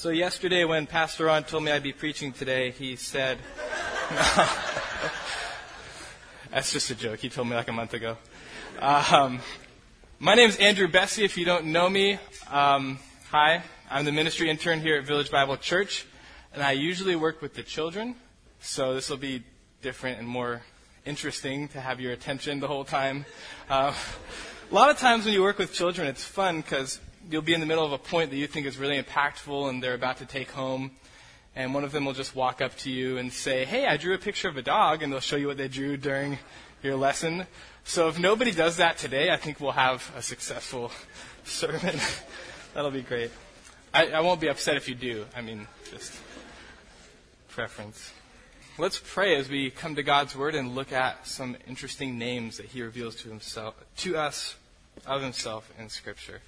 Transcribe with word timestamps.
So 0.00 0.08
yesterday 0.08 0.64
when 0.64 0.86
Pastor 0.86 1.26
Ron 1.26 1.44
told 1.44 1.62
me 1.62 1.70
I'd 1.72 1.82
be 1.82 1.92
preaching 1.92 2.32
today, 2.32 2.70
he 2.70 2.96
said, 2.96 3.36
That's 6.50 6.72
just 6.72 6.88
a 6.90 6.94
joke. 6.94 7.18
He 7.18 7.28
told 7.28 7.48
me 7.48 7.54
like 7.54 7.68
a 7.68 7.72
month 7.74 7.92
ago. 7.92 8.16
Um, 8.78 9.40
my 10.18 10.34
name 10.34 10.48
is 10.48 10.56
Andrew 10.56 10.88
Bessie. 10.88 11.22
If 11.22 11.36
you 11.36 11.44
don't 11.44 11.66
know 11.66 11.90
me, 11.90 12.18
um, 12.50 12.98
hi. 13.30 13.62
I'm 13.90 14.06
the 14.06 14.12
ministry 14.12 14.48
intern 14.48 14.80
here 14.80 14.96
at 14.96 15.04
Village 15.04 15.30
Bible 15.30 15.58
Church, 15.58 16.06
and 16.54 16.62
I 16.62 16.72
usually 16.72 17.14
work 17.14 17.42
with 17.42 17.52
the 17.52 17.62
children. 17.62 18.14
So 18.60 18.94
this 18.94 19.10
will 19.10 19.18
be 19.18 19.42
different 19.82 20.18
and 20.18 20.26
more 20.26 20.62
interesting 21.04 21.68
to 21.68 21.80
have 21.82 22.00
your 22.00 22.12
attention 22.12 22.60
the 22.60 22.68
whole 22.68 22.84
time. 22.84 23.26
Uh, 23.68 23.92
a 24.70 24.74
lot 24.74 24.88
of 24.88 24.98
times 24.98 25.26
when 25.26 25.34
you 25.34 25.42
work 25.42 25.58
with 25.58 25.74
children, 25.74 26.08
it's 26.08 26.24
fun 26.24 26.62
because 26.62 27.00
you'll 27.28 27.42
be 27.42 27.54
in 27.54 27.60
the 27.60 27.66
middle 27.66 27.84
of 27.84 27.92
a 27.92 27.98
point 27.98 28.30
that 28.30 28.36
you 28.36 28.46
think 28.46 28.66
is 28.66 28.78
really 28.78 29.00
impactful 29.00 29.68
and 29.68 29.82
they're 29.82 29.94
about 29.94 30.18
to 30.18 30.26
take 30.26 30.50
home. 30.50 30.92
And 31.56 31.74
one 31.74 31.82
of 31.84 31.92
them 31.92 32.04
will 32.04 32.12
just 32.12 32.36
walk 32.36 32.60
up 32.60 32.76
to 32.78 32.90
you 32.90 33.18
and 33.18 33.32
say, 33.32 33.64
Hey, 33.64 33.86
I 33.86 33.96
drew 33.96 34.14
a 34.14 34.18
picture 34.18 34.48
of 34.48 34.56
a 34.56 34.62
dog. 34.62 35.02
And 35.02 35.12
they'll 35.12 35.20
show 35.20 35.36
you 35.36 35.48
what 35.48 35.56
they 35.56 35.68
drew 35.68 35.96
during 35.96 36.38
your 36.82 36.96
lesson. 36.96 37.46
So 37.84 38.08
if 38.08 38.18
nobody 38.18 38.52
does 38.52 38.76
that 38.76 38.98
today, 38.98 39.30
I 39.30 39.36
think 39.36 39.60
we'll 39.60 39.72
have 39.72 40.10
a 40.16 40.22
successful 40.22 40.92
sermon. 41.44 41.98
That'll 42.74 42.90
be 42.90 43.02
great. 43.02 43.30
I, 43.92 44.08
I 44.10 44.20
won't 44.20 44.40
be 44.40 44.48
upset 44.48 44.76
if 44.76 44.88
you 44.88 44.94
do. 44.94 45.26
I 45.36 45.40
mean, 45.40 45.66
just 45.90 46.12
preference. 47.48 48.12
Let's 48.78 49.00
pray 49.04 49.36
as 49.36 49.48
we 49.48 49.70
come 49.70 49.96
to 49.96 50.02
God's 50.02 50.36
Word 50.36 50.54
and 50.54 50.74
look 50.74 50.92
at 50.92 51.26
some 51.26 51.56
interesting 51.66 52.16
names 52.16 52.58
that 52.58 52.66
He 52.66 52.82
reveals 52.82 53.16
to 53.16 53.28
Himself, 53.28 53.74
to 53.98 54.16
us, 54.16 54.54
of 55.06 55.20
Himself 55.20 55.70
in 55.78 55.88
Scripture. 55.88 56.40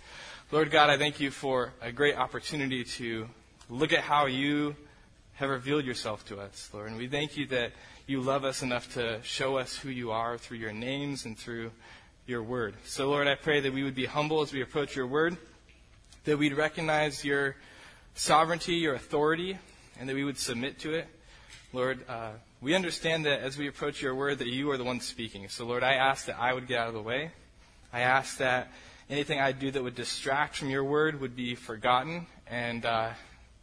Lord 0.53 0.71
God, 0.71 0.91
I 0.91 0.99
thank 0.99 1.19
you 1.19 1.31
for 1.31 1.73
a 1.81 1.91
great 1.91 2.15
opportunity 2.15 2.85
to 2.85 3.27
look 3.71 3.95
at 3.95 4.01
how 4.01 4.27
you 4.27 4.77
have 5.37 5.49
revealed 5.49 5.87
yourself 5.87 6.27
to 6.27 6.39
us, 6.41 6.69
Lord. 6.75 6.89
And 6.89 6.99
we 6.99 7.09
thank 7.09 7.39
you 7.39 7.47
that 7.47 7.73
you 8.07 8.21
love 8.21 8.45
us 8.45 8.63
enough 8.63 8.93
to 8.93 9.19
show 9.23 9.57
us 9.57 9.75
who 9.75 9.89
you 9.89 10.11
are 10.11 10.37
through 10.37 10.59
your 10.59 10.75
names 10.75 11.25
and 11.25 11.39
through 11.39 11.71
your 12.27 12.43
word. 12.43 12.75
So, 12.85 13.09
Lord, 13.09 13.29
I 13.29 13.35
pray 13.35 13.61
that 13.61 13.73
we 13.73 13.83
would 13.83 13.95
be 13.95 14.05
humble 14.05 14.43
as 14.43 14.53
we 14.53 14.61
approach 14.61 14.95
your 14.95 15.07
word, 15.07 15.39
that 16.25 16.37
we'd 16.37 16.53
recognize 16.53 17.25
your 17.25 17.57
sovereignty, 18.15 18.75
your 18.75 18.95
authority, 18.95 19.57
and 19.99 20.07
that 20.07 20.15
we 20.15 20.23
would 20.23 20.37
submit 20.37 20.79
to 20.81 20.93
it. 20.93 21.07
Lord, 21.73 22.05
uh, 22.11 22.33
we 22.61 22.75
understand 22.75 23.25
that 23.25 23.41
as 23.41 23.57
we 23.57 23.69
approach 23.69 24.03
your 24.03 24.15
word, 24.15 24.41
that 24.41 24.49
you 24.49 24.71
are 24.71 24.77
the 24.77 24.85
one 24.85 25.01
speaking. 25.01 25.49
So, 25.49 25.65
Lord, 25.65 25.83
I 25.83 25.95
ask 25.95 26.27
that 26.27 26.39
I 26.39 26.53
would 26.53 26.69
get 26.69 26.79
out 26.79 26.89
of 26.89 26.95
the 26.95 27.01
way. 27.01 27.31
I 27.91 28.01
ask 28.01 28.37
that 28.37 28.71
anything 29.11 29.41
I 29.41 29.53
do 29.53 29.71
that 29.71 29.83
would 29.83 29.95
distract 29.95 30.57
from 30.57 30.71
your 30.71 30.85
word 30.85 31.21
would 31.21 31.37
be 31.37 31.55
forgotten 31.55 32.27
and 32.47 32.85
uh, 32.85 33.11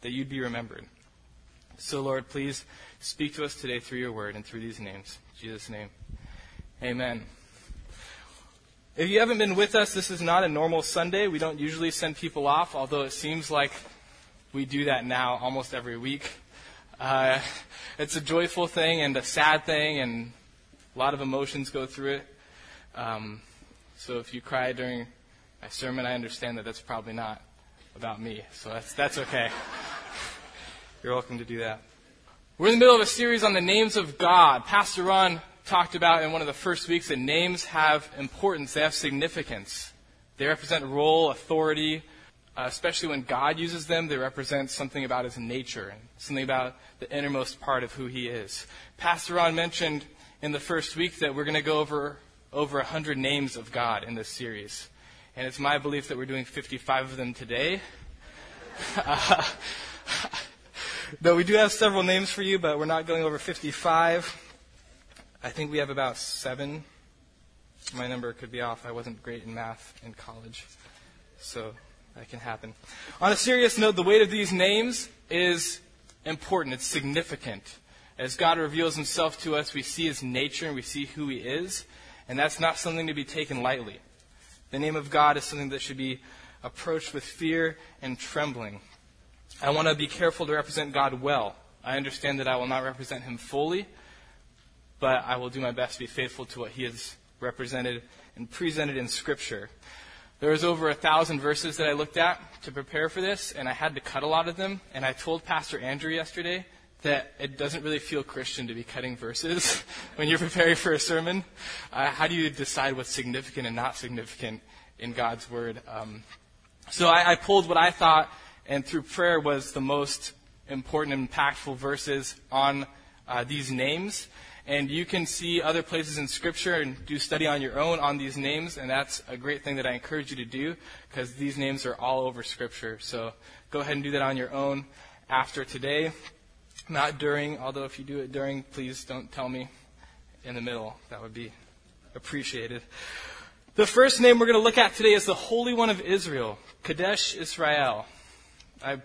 that 0.00 0.10
you'd 0.10 0.28
be 0.28 0.40
remembered. 0.40 0.84
So, 1.78 2.02
Lord, 2.02 2.28
please 2.28 2.64
speak 3.00 3.34
to 3.36 3.44
us 3.44 3.54
today 3.54 3.80
through 3.80 3.98
your 3.98 4.12
word 4.12 4.36
and 4.36 4.44
through 4.44 4.60
these 4.60 4.78
names. 4.78 5.18
In 5.34 5.48
Jesus' 5.48 5.70
name. 5.70 5.88
Amen. 6.82 7.22
If 8.96 9.08
you 9.08 9.20
haven't 9.20 9.38
been 9.38 9.54
with 9.54 9.74
us, 9.74 9.94
this 9.94 10.10
is 10.10 10.20
not 10.20 10.44
a 10.44 10.48
normal 10.48 10.82
Sunday. 10.82 11.26
We 11.26 11.38
don't 11.38 11.58
usually 11.58 11.90
send 11.90 12.16
people 12.16 12.46
off, 12.46 12.74
although 12.74 13.02
it 13.02 13.12
seems 13.12 13.50
like 13.50 13.72
we 14.52 14.64
do 14.64 14.84
that 14.86 15.06
now 15.06 15.38
almost 15.40 15.74
every 15.74 15.96
week. 15.96 16.30
Uh, 16.98 17.38
it's 17.98 18.16
a 18.16 18.20
joyful 18.20 18.66
thing 18.66 19.00
and 19.00 19.16
a 19.16 19.22
sad 19.22 19.64
thing, 19.64 20.00
and 20.00 20.32
a 20.94 20.98
lot 20.98 21.14
of 21.14 21.20
emotions 21.20 21.70
go 21.70 21.86
through 21.86 22.14
it. 22.14 22.26
Um, 22.94 23.40
so 23.96 24.18
if 24.18 24.34
you 24.34 24.40
cry 24.40 24.72
during 24.72 25.06
my 25.62 25.68
sermon, 25.68 26.06
I 26.06 26.14
understand 26.14 26.56
that 26.58 26.64
that's 26.64 26.80
probably 26.80 27.12
not 27.12 27.42
about 27.94 28.20
me. 28.20 28.42
So 28.52 28.70
that's, 28.70 28.92
that's 28.94 29.18
okay. 29.18 29.48
You're 31.02 31.12
welcome 31.12 31.38
to 31.38 31.44
do 31.44 31.58
that. 31.58 31.82
We're 32.56 32.68
in 32.68 32.74
the 32.74 32.78
middle 32.78 32.94
of 32.94 33.00
a 33.00 33.06
series 33.06 33.44
on 33.44 33.52
the 33.52 33.60
names 33.60 33.96
of 33.96 34.16
God. 34.16 34.64
Pastor 34.64 35.02
Ron 35.02 35.40
talked 35.66 35.94
about 35.94 36.22
in 36.22 36.32
one 36.32 36.40
of 36.40 36.46
the 36.46 36.54
first 36.54 36.88
weeks 36.88 37.08
that 37.08 37.18
names 37.18 37.64
have 37.66 38.08
importance, 38.18 38.72
they 38.72 38.80
have 38.80 38.94
significance. 38.94 39.92
They 40.38 40.46
represent 40.46 40.84
role, 40.86 41.30
authority, 41.30 42.02
uh, 42.56 42.64
especially 42.66 43.10
when 43.10 43.22
God 43.22 43.58
uses 43.58 43.86
them, 43.86 44.08
they 44.08 44.16
represent 44.16 44.70
something 44.70 45.04
about 45.04 45.24
his 45.24 45.38
nature 45.38 45.88
and 45.88 46.00
something 46.16 46.44
about 46.44 46.74
the 46.98 47.14
innermost 47.14 47.60
part 47.60 47.84
of 47.84 47.92
who 47.92 48.06
he 48.06 48.28
is. 48.28 48.66
Pastor 48.96 49.34
Ron 49.34 49.54
mentioned 49.54 50.04
in 50.40 50.52
the 50.52 50.60
first 50.60 50.96
week 50.96 51.18
that 51.18 51.34
we're 51.34 51.44
going 51.44 51.54
to 51.54 51.62
go 51.62 51.78
over 51.80 52.16
over 52.52 52.78
100 52.78 53.16
names 53.16 53.56
of 53.56 53.70
God 53.70 54.02
in 54.04 54.14
this 54.14 54.28
series. 54.28 54.88
And 55.40 55.46
it's 55.46 55.58
my 55.58 55.78
belief 55.78 56.08
that 56.08 56.18
we're 56.18 56.26
doing 56.26 56.44
55 56.44 57.12
of 57.12 57.16
them 57.16 57.32
today. 57.32 57.80
Uh, 58.94 59.42
though 61.22 61.34
we 61.34 61.44
do 61.44 61.54
have 61.54 61.72
several 61.72 62.02
names 62.02 62.28
for 62.28 62.42
you, 62.42 62.58
but 62.58 62.78
we're 62.78 62.84
not 62.84 63.06
going 63.06 63.24
over 63.24 63.38
55. 63.38 64.52
I 65.42 65.48
think 65.48 65.72
we 65.72 65.78
have 65.78 65.88
about 65.88 66.18
seven. 66.18 66.84
My 67.94 68.06
number 68.06 68.34
could 68.34 68.52
be 68.52 68.60
off. 68.60 68.84
I 68.84 68.92
wasn't 68.92 69.22
great 69.22 69.44
in 69.44 69.54
math 69.54 69.98
in 70.04 70.12
college. 70.12 70.66
So 71.38 71.72
that 72.16 72.28
can 72.28 72.40
happen. 72.40 72.74
On 73.22 73.32
a 73.32 73.36
serious 73.36 73.78
note, 73.78 73.96
the 73.96 74.02
weight 74.02 74.20
of 74.20 74.30
these 74.30 74.52
names 74.52 75.08
is 75.30 75.80
important. 76.26 76.74
It's 76.74 76.84
significant. 76.84 77.78
As 78.18 78.36
God 78.36 78.58
reveals 78.58 78.94
himself 78.94 79.40
to 79.44 79.56
us, 79.56 79.72
we 79.72 79.80
see 79.80 80.04
his 80.04 80.22
nature 80.22 80.66
and 80.66 80.74
we 80.74 80.82
see 80.82 81.06
who 81.06 81.30
he 81.30 81.38
is. 81.38 81.86
And 82.28 82.38
that's 82.38 82.60
not 82.60 82.76
something 82.76 83.06
to 83.06 83.14
be 83.14 83.24
taken 83.24 83.62
lightly. 83.62 84.00
The 84.70 84.78
name 84.78 84.94
of 84.94 85.10
God 85.10 85.36
is 85.36 85.44
something 85.44 85.70
that 85.70 85.80
should 85.80 85.96
be 85.96 86.20
approached 86.62 87.12
with 87.12 87.24
fear 87.24 87.76
and 88.02 88.18
trembling. 88.18 88.80
I 89.60 89.70
want 89.70 89.88
to 89.88 89.94
be 89.96 90.06
careful 90.06 90.46
to 90.46 90.52
represent 90.52 90.92
God 90.92 91.20
well. 91.20 91.56
I 91.82 91.96
understand 91.96 92.38
that 92.38 92.46
I 92.46 92.56
will 92.56 92.68
not 92.68 92.84
represent 92.84 93.24
him 93.24 93.36
fully, 93.36 93.86
but 95.00 95.24
I 95.26 95.36
will 95.38 95.50
do 95.50 95.60
my 95.60 95.72
best 95.72 95.94
to 95.94 96.00
be 96.00 96.06
faithful 96.06 96.44
to 96.46 96.60
what 96.60 96.70
he 96.70 96.84
has 96.84 97.16
represented 97.40 98.02
and 98.36 98.48
presented 98.48 98.96
in 98.96 99.08
Scripture. 99.08 99.70
There 100.38 100.50
was 100.50 100.62
over 100.62 100.88
a 100.88 100.94
thousand 100.94 101.40
verses 101.40 101.76
that 101.78 101.88
I 101.88 101.92
looked 101.92 102.16
at 102.16 102.40
to 102.62 102.72
prepare 102.72 103.08
for 103.08 103.20
this, 103.20 103.52
and 103.52 103.68
I 103.68 103.72
had 103.72 103.94
to 103.96 104.00
cut 104.00 104.22
a 104.22 104.26
lot 104.26 104.48
of 104.48 104.56
them. 104.56 104.80
And 104.94 105.04
I 105.04 105.12
told 105.12 105.44
Pastor 105.44 105.80
Andrew 105.80 106.12
yesterday 106.12 106.64
that 107.02 107.32
it 107.38 107.56
doesn't 107.56 107.82
really 107.82 107.98
feel 107.98 108.22
Christian 108.22 108.66
to 108.66 108.74
be 108.74 108.84
cutting 108.84 109.16
verses 109.16 109.82
when 110.16 110.28
you're 110.28 110.38
preparing 110.38 110.74
for 110.76 110.92
a 110.92 110.98
sermon. 110.98 111.44
Uh, 111.92 112.06
how 112.06 112.26
do 112.26 112.34
you 112.34 112.50
decide 112.50 112.96
what's 112.96 113.10
significant 113.10 113.66
and 113.66 113.74
not 113.74 113.96
significant 113.96 114.60
in 114.98 115.12
God's 115.12 115.50
Word? 115.50 115.80
Um, 115.88 116.22
so 116.90 117.08
I, 117.08 117.32
I, 117.32 117.34
pulled 117.36 117.68
what 117.68 117.78
I 117.78 117.90
thought, 117.90 118.30
and 118.66 118.84
through 118.84 119.02
prayer, 119.02 119.40
was 119.40 119.72
the 119.72 119.80
most 119.80 120.32
important, 120.68 121.14
and 121.14 121.30
impactful 121.30 121.76
verses 121.76 122.34
on 122.52 122.86
uh, 123.26 123.44
these 123.44 123.70
names. 123.70 124.28
And 124.66 124.90
you 124.90 125.04
can 125.04 125.26
see 125.26 125.62
other 125.62 125.82
places 125.82 126.18
in 126.18 126.28
Scripture 126.28 126.74
and 126.74 127.04
do 127.06 127.18
study 127.18 127.46
on 127.46 127.62
your 127.62 127.80
own 127.80 127.98
on 127.98 128.18
these 128.18 128.36
names, 128.36 128.76
and 128.76 128.90
that's 128.90 129.22
a 129.26 129.36
great 129.36 129.64
thing 129.64 129.76
that 129.76 129.86
I 129.86 129.92
encourage 129.92 130.30
you 130.30 130.36
to 130.36 130.44
do 130.44 130.76
because 131.08 131.34
these 131.34 131.56
names 131.56 131.86
are 131.86 131.94
all 131.94 132.20
over 132.26 132.42
Scripture. 132.42 132.98
So 133.00 133.32
go 133.70 133.80
ahead 133.80 133.94
and 133.94 134.04
do 134.04 134.10
that 134.12 134.22
on 134.22 134.36
your 134.36 134.52
own 134.52 134.84
after 135.28 135.64
today. 135.64 136.12
Not 136.88 137.18
during, 137.18 137.58
although 137.58 137.84
if 137.84 137.98
you 137.98 138.04
do 138.04 138.18
it 138.18 138.32
during, 138.32 138.62
please 138.62 139.04
don't 139.04 139.30
tell 139.30 139.48
me 139.48 139.68
in 140.44 140.54
the 140.54 140.60
middle. 140.60 140.96
That 141.10 141.22
would 141.22 141.34
be 141.34 141.52
appreciated. 142.14 142.82
The 143.76 143.86
first 143.86 144.20
name 144.20 144.38
we're 144.38 144.46
going 144.46 144.58
to 144.58 144.64
look 144.64 144.78
at 144.78 144.94
today 144.94 145.12
is 145.12 145.26
the 145.26 145.34
Holy 145.34 145.72
One 145.72 145.90
of 145.90 146.00
Israel, 146.00 146.58
Kadesh 146.82 147.34
Israel. 147.34 148.06
I 148.82 148.98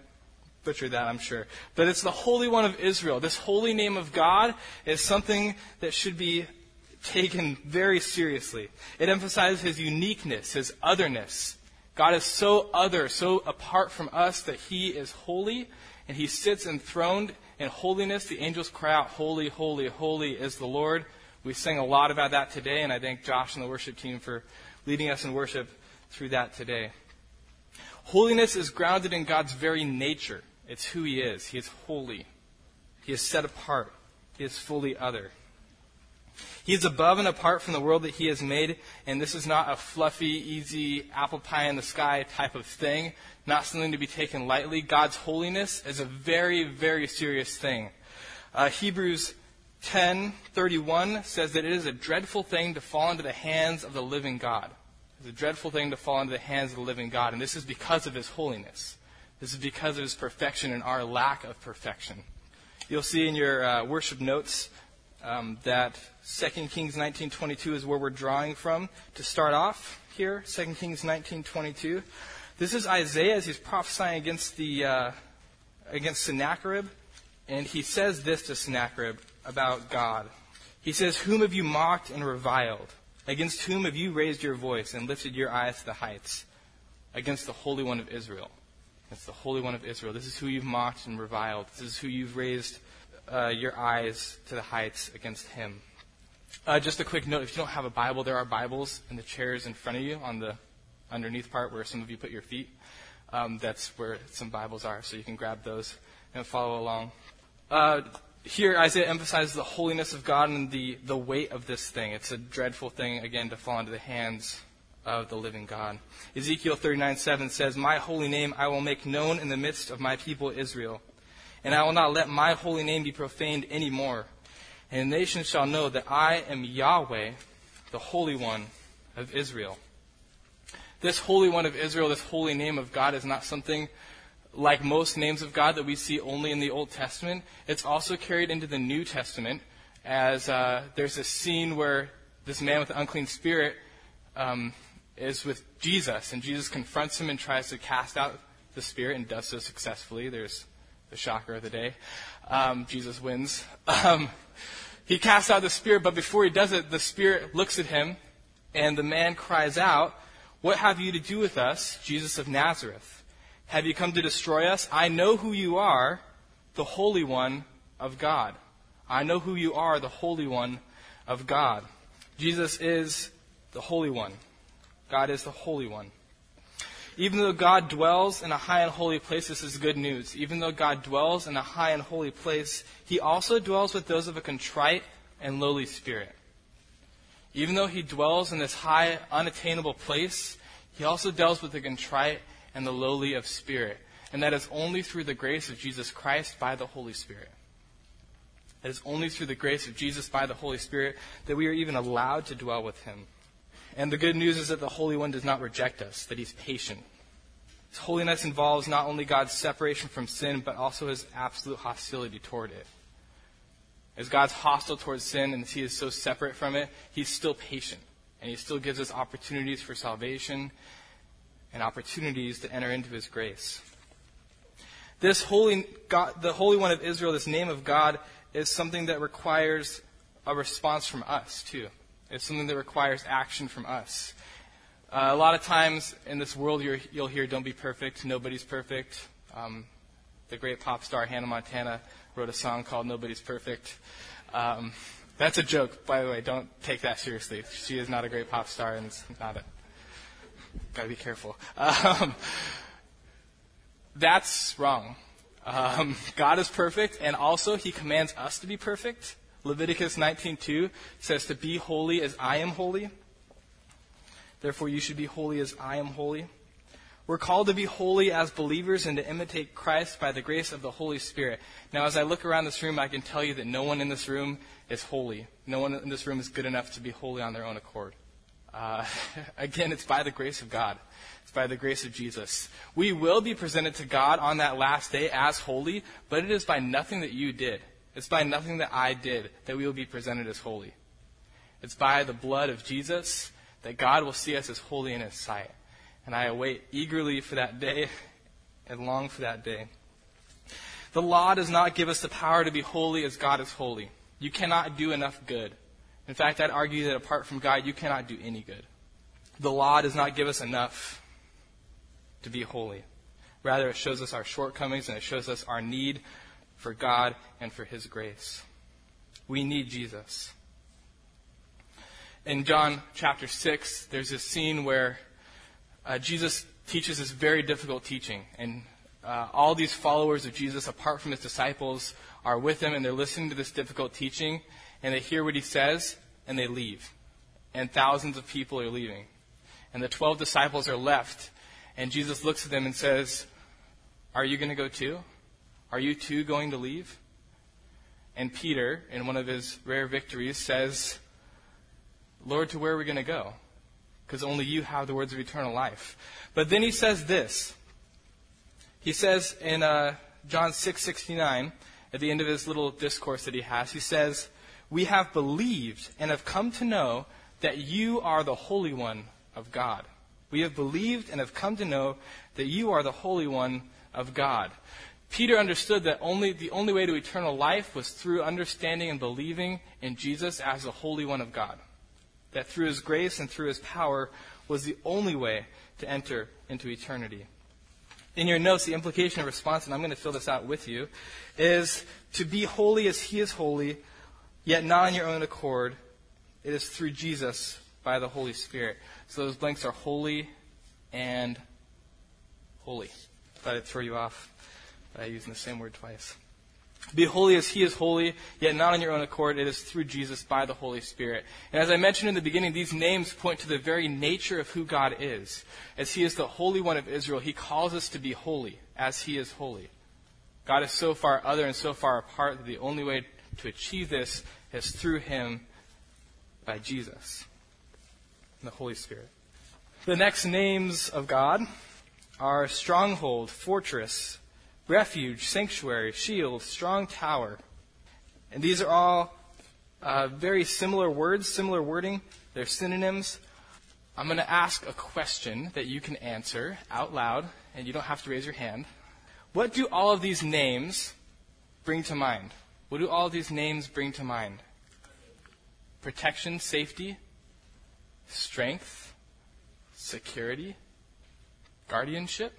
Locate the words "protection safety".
456.02-457.18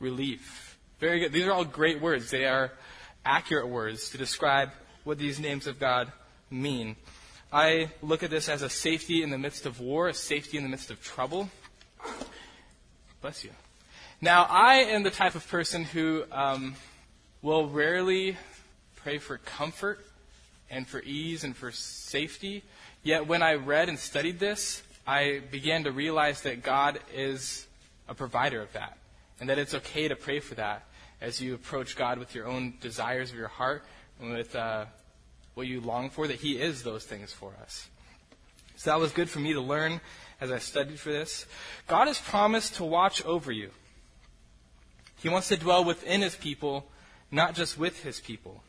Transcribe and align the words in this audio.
Relief. 0.00 0.78
Very 0.98 1.20
good. 1.20 1.32
These 1.32 1.46
are 1.46 1.52
all 1.52 1.64
great 1.64 2.00
words. 2.00 2.30
They 2.30 2.44
are 2.44 2.72
accurate 3.24 3.68
words 3.68 4.10
to 4.10 4.18
describe 4.18 4.70
what 5.04 5.18
these 5.18 5.38
names 5.38 5.66
of 5.66 5.78
God 5.78 6.12
mean. 6.50 6.96
I 7.52 7.90
look 8.02 8.22
at 8.22 8.30
this 8.30 8.48
as 8.48 8.62
a 8.62 8.68
safety 8.68 9.22
in 9.22 9.30
the 9.30 9.38
midst 9.38 9.64
of 9.64 9.80
war, 9.80 10.08
a 10.08 10.14
safety 10.14 10.56
in 10.56 10.64
the 10.64 10.68
midst 10.68 10.90
of 10.90 11.02
trouble. 11.02 11.48
Bless 13.22 13.44
you. 13.44 13.50
Now, 14.20 14.46
I 14.50 14.76
am 14.76 15.02
the 15.02 15.10
type 15.10 15.34
of 15.34 15.48
person 15.48 15.84
who 15.84 16.24
um, 16.32 16.74
will 17.40 17.68
rarely 17.68 18.36
pray 18.96 19.18
for 19.18 19.38
comfort 19.38 20.04
and 20.68 20.86
for 20.86 21.00
ease 21.02 21.44
and 21.44 21.56
for 21.56 21.70
safety. 21.70 22.64
Yet, 23.02 23.26
when 23.26 23.42
I 23.42 23.54
read 23.54 23.88
and 23.88 23.98
studied 23.98 24.38
this, 24.38 24.82
I 25.06 25.40
began 25.50 25.84
to 25.84 25.92
realize 25.92 26.42
that 26.42 26.62
God 26.62 26.98
is 27.14 27.66
a 28.08 28.14
provider 28.14 28.60
of 28.60 28.72
that 28.74 28.97
and 29.40 29.48
that 29.48 29.58
it's 29.58 29.74
okay 29.74 30.08
to 30.08 30.16
pray 30.16 30.40
for 30.40 30.54
that 30.56 30.84
as 31.20 31.40
you 31.40 31.54
approach 31.54 31.96
God 31.96 32.18
with 32.18 32.34
your 32.34 32.46
own 32.46 32.74
desires 32.80 33.30
of 33.30 33.36
your 33.36 33.48
heart 33.48 33.84
and 34.20 34.32
with 34.32 34.54
uh, 34.54 34.86
what 35.54 35.66
you 35.66 35.80
long 35.80 36.10
for, 36.10 36.28
that 36.28 36.40
He 36.40 36.60
is 36.60 36.82
those 36.82 37.04
things 37.04 37.32
for 37.32 37.52
us. 37.62 37.88
So 38.76 38.90
that 38.90 39.00
was 39.00 39.12
good 39.12 39.28
for 39.28 39.40
me 39.40 39.52
to 39.52 39.60
learn 39.60 40.00
as 40.40 40.52
I 40.52 40.58
studied 40.58 41.00
for 41.00 41.10
this. 41.10 41.46
God 41.88 42.06
has 42.06 42.18
promised 42.18 42.76
to 42.76 42.84
watch 42.84 43.24
over 43.24 43.50
you. 43.50 43.70
He 45.16 45.28
wants 45.28 45.48
to 45.48 45.56
dwell 45.56 45.84
within 45.84 46.20
His 46.20 46.36
people, 46.36 46.88
not 47.30 47.54
just 47.54 47.76
with 47.76 48.02
His 48.04 48.20
people. 48.20 48.62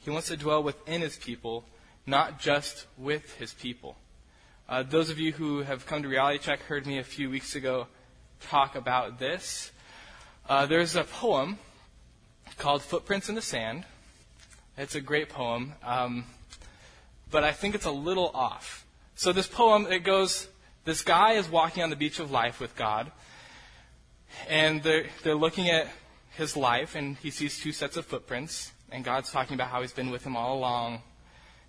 He 0.00 0.10
wants 0.10 0.28
to 0.28 0.36
dwell 0.36 0.62
within 0.62 1.00
His 1.00 1.16
people, 1.16 1.64
not 2.06 2.38
just 2.38 2.86
with 2.98 3.34
His 3.38 3.54
people. 3.54 3.96
Uh, 4.68 4.82
those 4.82 5.08
of 5.08 5.18
you 5.18 5.32
who 5.32 5.62
have 5.62 5.86
come 5.86 6.02
to 6.02 6.08
Reality 6.08 6.38
Check 6.38 6.60
heard 6.60 6.86
me 6.86 6.98
a 6.98 7.04
few 7.04 7.30
weeks 7.30 7.54
ago 7.54 7.86
talk 8.40 8.76
about 8.76 9.18
this. 9.18 9.70
Uh, 10.48 10.66
there's 10.66 10.96
a 10.96 11.04
poem 11.04 11.58
called 12.56 12.82
Footprints 12.82 13.28
in 13.28 13.34
the 13.34 13.42
Sand. 13.42 13.84
It's 14.76 14.94
a 14.94 15.00
great 15.00 15.28
poem, 15.28 15.74
um, 15.84 16.24
but 17.30 17.44
I 17.44 17.52
think 17.52 17.74
it's 17.74 17.84
a 17.84 17.90
little 17.90 18.30
off. 18.34 18.86
So 19.16 19.32
this 19.32 19.48
poem, 19.48 19.86
it 19.90 20.04
goes, 20.04 20.48
this 20.84 21.02
guy 21.02 21.32
is 21.32 21.48
walking 21.50 21.82
on 21.82 21.90
the 21.90 21.96
beach 21.96 22.20
of 22.20 22.30
life 22.30 22.60
with 22.60 22.76
God, 22.76 23.10
and 24.48 24.82
they're, 24.82 25.06
they're 25.24 25.34
looking 25.34 25.68
at 25.68 25.88
his 26.36 26.56
life, 26.56 26.94
and 26.94 27.16
he 27.16 27.30
sees 27.30 27.58
two 27.58 27.72
sets 27.72 27.96
of 27.96 28.06
footprints, 28.06 28.72
and 28.90 29.04
God's 29.04 29.32
talking 29.32 29.54
about 29.54 29.68
how 29.68 29.80
he's 29.80 29.92
been 29.92 30.10
with 30.10 30.24
him 30.24 30.36
all 30.36 30.56
along, 30.56 31.02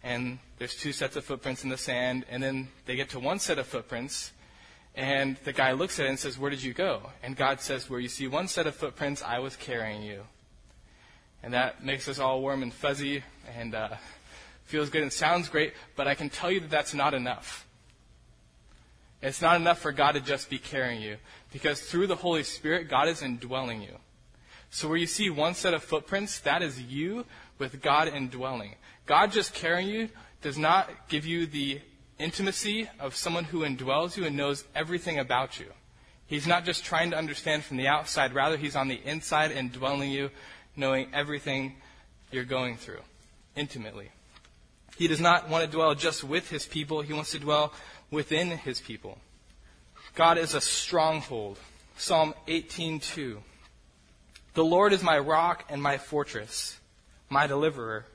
and 0.03 0.39
there's 0.59 0.75
two 0.75 0.93
sets 0.93 1.15
of 1.15 1.25
footprints 1.25 1.63
in 1.63 1.69
the 1.69 1.77
sand, 1.77 2.25
and 2.29 2.41
then 2.41 2.67
they 2.85 2.95
get 2.95 3.09
to 3.09 3.19
one 3.19 3.39
set 3.39 3.57
of 3.57 3.67
footprints, 3.67 4.31
and 5.00 5.38
the 5.46 5.53
guy 5.53 5.72
looks 5.72 5.98
at 5.98 6.08
it 6.08 6.10
and 6.10 6.20
says, 6.20 6.38
Where 6.38 6.50
did 6.50 6.62
you 6.62 6.74
go? 6.74 7.12
And 7.24 7.38
God 7.38 7.62
says, 7.62 7.89
Where 7.89 8.01
you 8.01 8.10
see 8.10 8.27
one 8.27 8.50
set 8.50 8.68
of 8.68 8.75
footprints, 8.75 9.24
I 9.24 9.39
was 9.39 9.56
carrying 9.56 10.03
you. 10.03 10.24
And 11.41 11.53
that 11.53 11.86
makes 11.86 12.10
us 12.10 12.20
all 12.20 12.41
warm 12.41 12.63
and 12.63 12.74
fuzzy 12.74 13.24
and 13.58 13.74
uh, 13.74 13.96
feels 14.65 14.89
good 14.89 15.01
and 15.01 15.13
sounds 15.13 15.48
great, 15.48 15.74
but 15.96 16.10
I 16.10 16.15
can 16.15 16.29
tell 16.29 16.51
you 16.51 16.60
that 16.60 16.70
that's 16.70 16.94
not 16.94 17.13
enough. 17.13 17.65
It's 19.22 19.41
not 19.41 19.56
enough 19.56 19.79
for 19.79 19.94
God 19.94 20.13
to 20.13 20.20
just 20.20 20.50
be 20.50 20.58
carrying 20.58 21.01
you, 21.01 21.15
because 21.53 21.79
through 21.79 22.08
the 22.08 22.18
Holy 22.18 22.44
Spirit, 22.44 22.89
God 22.89 23.08
is 23.08 23.22
indwelling 23.22 23.82
you. 23.82 23.96
So 24.70 24.89
where 24.89 24.98
you 24.98 25.08
see 25.08 25.29
one 25.29 25.53
set 25.53 25.74
of 25.74 25.82
footprints, 25.82 26.39
that 26.41 26.62
is 26.62 26.82
you 26.82 27.25
with 27.58 27.82
God 27.82 28.10
indwelling. 28.10 28.75
God 29.06 29.32
just 29.32 29.53
carrying 29.53 29.88
you 29.88 30.10
does 30.41 30.58
not 30.58 30.89
give 31.08 31.25
you 31.25 31.46
the 31.46 31.79
intimacy 32.19 32.89
of 32.99 33.15
someone 33.15 33.45
who 33.45 33.61
indwells 33.61 34.17
you 34.17 34.25
and 34.25 34.38
knows 34.38 34.65
everything 34.75 35.17
about 35.17 35.59
you. 35.59 35.67
He's 36.27 36.45
not 36.45 36.65
just 36.65 36.83
trying 36.85 37.11
to 37.11 37.17
understand 37.17 37.63
from 37.63 37.77
the 37.77 37.88
outside, 37.88 38.33
rather, 38.33 38.57
he's 38.57 38.75
on 38.75 38.88
the 38.88 39.01
inside 39.03 39.51
and 39.51 39.71
dwelling 39.71 40.11
you, 40.11 40.29
knowing 40.75 41.07
everything 41.13 41.75
you're 42.31 42.43
going 42.43 42.77
through 42.77 43.01
intimately. 43.55 44.09
He 44.95 45.07
does 45.07 45.19
not 45.19 45.49
want 45.49 45.65
to 45.65 45.71
dwell 45.71 45.95
just 45.95 46.23
with 46.23 46.49
his 46.49 46.65
people, 46.65 47.01
he 47.01 47.13
wants 47.13 47.31
to 47.31 47.39
dwell 47.39 47.73
within 48.11 48.49
his 48.49 48.79
people. 48.79 49.17
God 50.13 50.38
is 50.38 50.53
a 50.53 50.61
stronghold. 50.61 51.57
Psalm 51.97 52.33
18:2. 52.47 53.41
The 54.53 54.63
Lord 54.63 54.93
is 54.93 55.01
my 55.01 55.17
rock 55.17 55.65
and 55.69 55.81
my 55.81 55.97
fortress, 55.97 56.79
my 57.29 57.47
deliverer, 57.47 58.05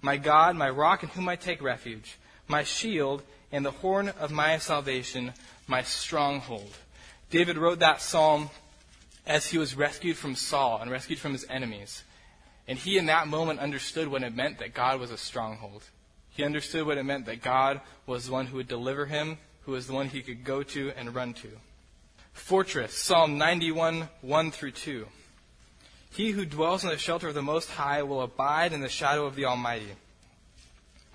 my 0.00 0.16
God, 0.16 0.54
my 0.56 0.70
rock 0.70 1.02
in 1.02 1.08
whom 1.10 1.28
I 1.28 1.36
take 1.36 1.60
refuge, 1.60 2.18
my 2.46 2.62
shield 2.62 3.22
and 3.52 3.64
the 3.64 3.70
horn 3.70 4.08
of 4.08 4.30
my 4.30 4.58
salvation, 4.58 5.32
my 5.66 5.82
stronghold. 5.82 6.72
David 7.30 7.58
wrote 7.58 7.80
that 7.80 8.00
psalm 8.00 8.50
as 9.26 9.46
he 9.46 9.58
was 9.58 9.76
rescued 9.76 10.16
from 10.16 10.34
Saul 10.34 10.80
and 10.80 10.90
rescued 10.90 11.18
from 11.18 11.32
his 11.32 11.46
enemies. 11.48 12.02
And 12.66 12.78
he, 12.78 12.98
in 12.98 13.06
that 13.06 13.28
moment, 13.28 13.60
understood 13.60 14.08
what 14.08 14.22
it 14.22 14.34
meant 14.34 14.58
that 14.58 14.74
God 14.74 15.00
was 15.00 15.10
a 15.10 15.16
stronghold. 15.16 15.82
He 16.30 16.44
understood 16.44 16.86
what 16.86 16.98
it 16.98 17.04
meant 17.04 17.26
that 17.26 17.42
God 17.42 17.80
was 18.06 18.26
the 18.26 18.32
one 18.32 18.46
who 18.46 18.56
would 18.56 18.68
deliver 18.68 19.06
him, 19.06 19.38
who 19.62 19.72
was 19.72 19.86
the 19.86 19.94
one 19.94 20.08
he 20.08 20.22
could 20.22 20.44
go 20.44 20.62
to 20.62 20.92
and 20.96 21.14
run 21.14 21.34
to. 21.34 21.48
Fortress, 22.32 22.94
Psalm 22.94 23.36
91, 23.36 24.08
1 24.20 24.50
through 24.50 24.70
2. 24.72 25.06
He 26.10 26.30
who 26.30 26.46
dwells 26.46 26.84
in 26.84 26.90
the 26.90 26.96
shelter 26.96 27.28
of 27.28 27.34
the 27.34 27.42
Most 27.42 27.70
High 27.70 28.02
will 28.02 28.22
abide 28.22 28.72
in 28.72 28.80
the 28.80 28.88
shadow 28.88 29.26
of 29.26 29.34
the 29.34 29.44
Almighty. 29.44 29.92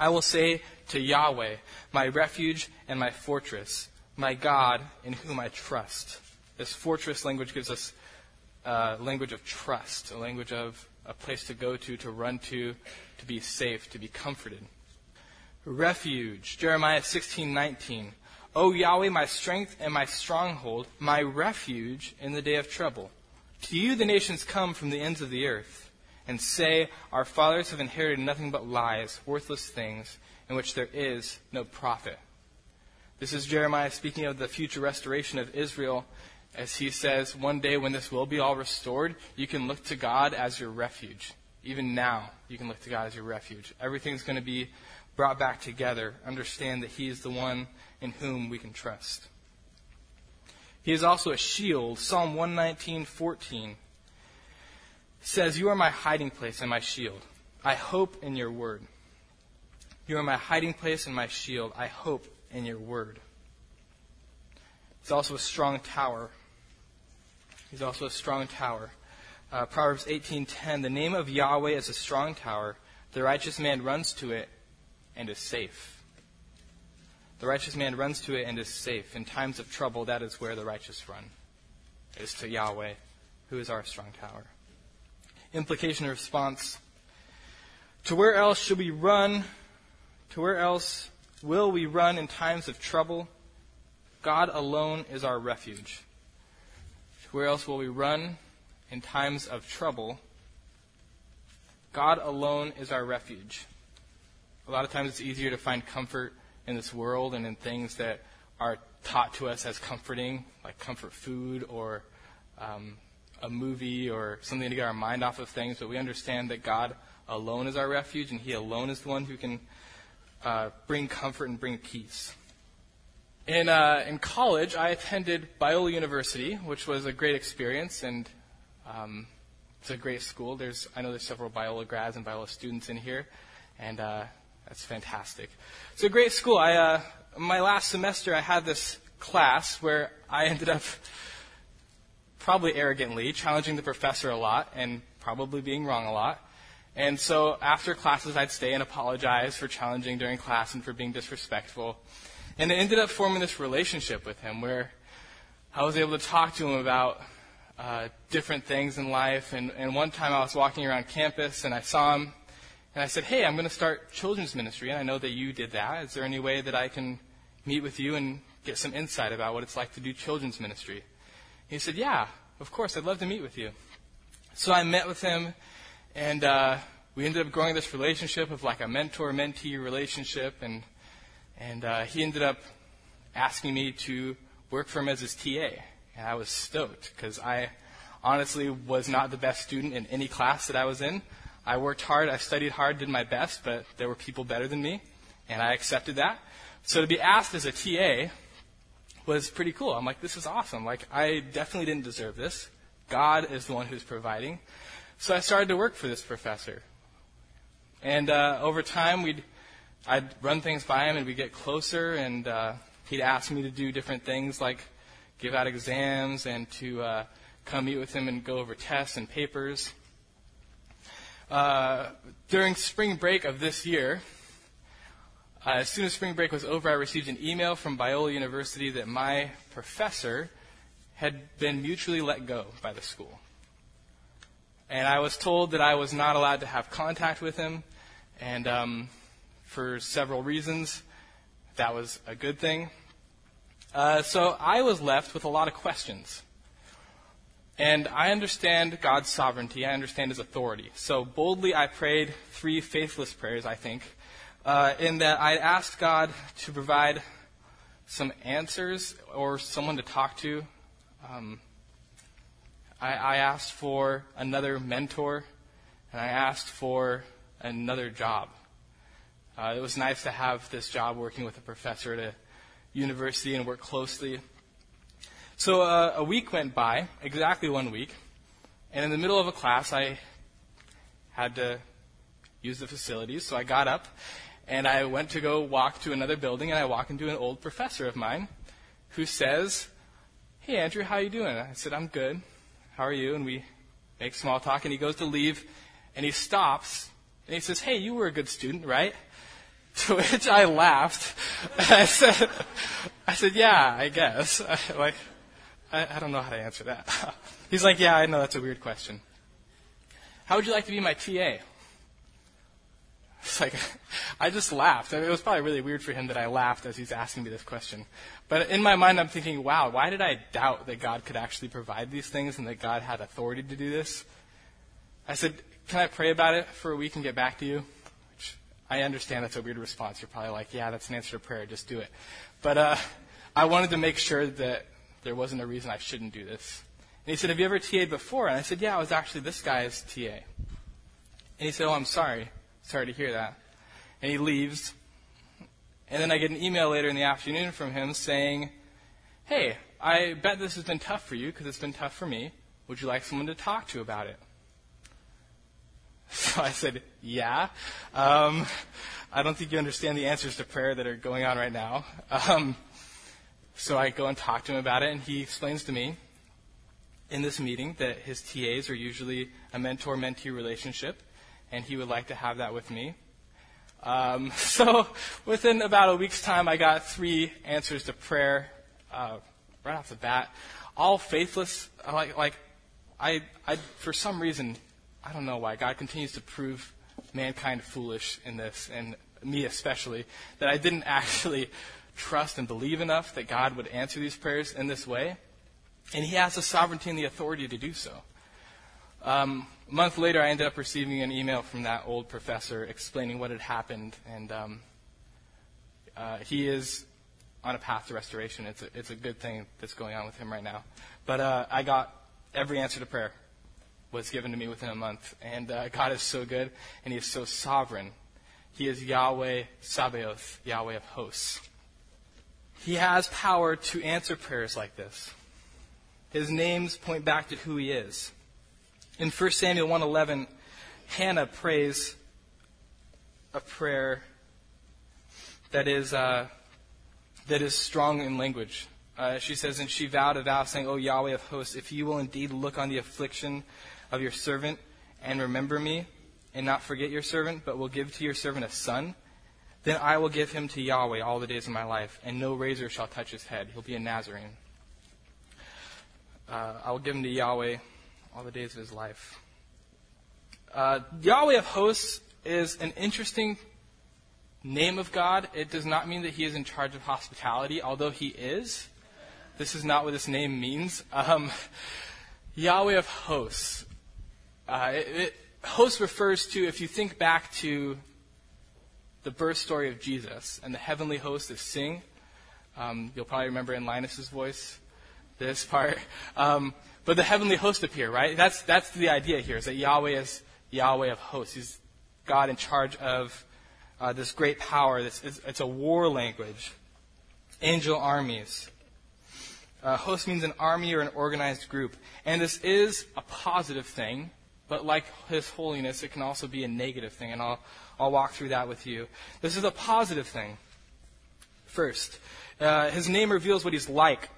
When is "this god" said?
202.35-203.51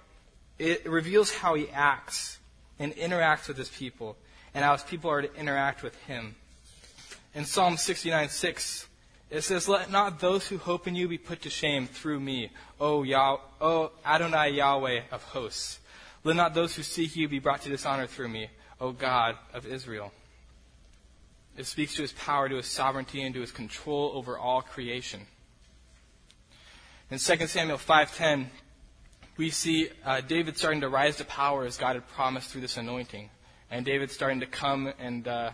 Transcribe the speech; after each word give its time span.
it 0.58 0.89
reveals 0.89 1.32
how 1.32 1.54
He 1.54 1.69
acts 1.69 2.39
and 2.79 2.95
interacts 2.95 3.47
with 3.47 3.57
his 3.57 3.69
people, 3.69 4.17
and 4.53 4.63
how 4.63 4.73
his 4.73 4.83
people 4.83 5.09
are 5.09 5.21
to 5.21 5.35
interact 5.35 5.83
with 5.83 5.95
him. 6.03 6.35
In 7.33 7.45
Psalm 7.45 7.77
69 7.77 8.29
6, 8.29 8.88
it 9.29 9.41
says, 9.41 9.67
Let 9.67 9.91
not 9.91 10.19
those 10.19 10.47
who 10.47 10.57
hope 10.57 10.88
in 10.88 10.95
you 10.95 11.07
be 11.07 11.17
put 11.17 11.41
to 11.41 11.49
shame 11.49 11.88
through 11.88 12.19
me, 12.19 12.51
O, 12.79 13.03
Yah- 13.03 13.39
o 13.59 13.91
Adonai 14.05 14.51
Yahweh 14.51 15.01
of 15.11 15.23
hosts. 15.23 15.79
Let 16.23 16.35
not 16.35 16.53
those 16.53 16.75
who 16.75 16.83
seek 16.83 17.15
you 17.15 17.27
be 17.27 17.39
brought 17.39 17.61
to 17.63 17.69
dishonor 17.69 18.07
through 18.07 18.29
me, 18.29 18.49
O 18.79 18.91
God 18.91 19.38
of 19.53 19.65
Israel. 19.65 20.11
It 21.57 21.65
speaks 21.65 21.95
to 21.95 22.01
his 22.01 22.13
power, 22.13 22.49
to 22.49 22.57
his 22.57 22.65
sovereignty, 22.65 23.21
and 23.21 23.33
to 23.35 23.41
his 23.41 23.51
control 23.51 24.11
over 24.15 24.38
all 24.38 24.61
creation. 24.61 25.21
In 27.11 27.19
2 27.19 27.47
Samuel 27.47 27.77
5:10, 27.77 28.49
we 29.38 29.50
see 29.50 29.89
uh, 30.06 30.21
David 30.21 30.58
starting 30.58 30.82
to 30.82 30.89
rise 30.89 31.17
to 31.17 31.26
power 31.26 31.65
as 31.65 31.78
God 31.78 31.95
had 31.95 32.08
promised 32.10 32.52
through 32.52 32.62
this 32.62 32.78
anointing. 32.78 33.30
And 33.69 33.86
David 33.86 34.12
starting 34.12 34.39
to 34.39 34.45
come 34.45 34.93
and 35.00 35.28
uh, 35.28 35.52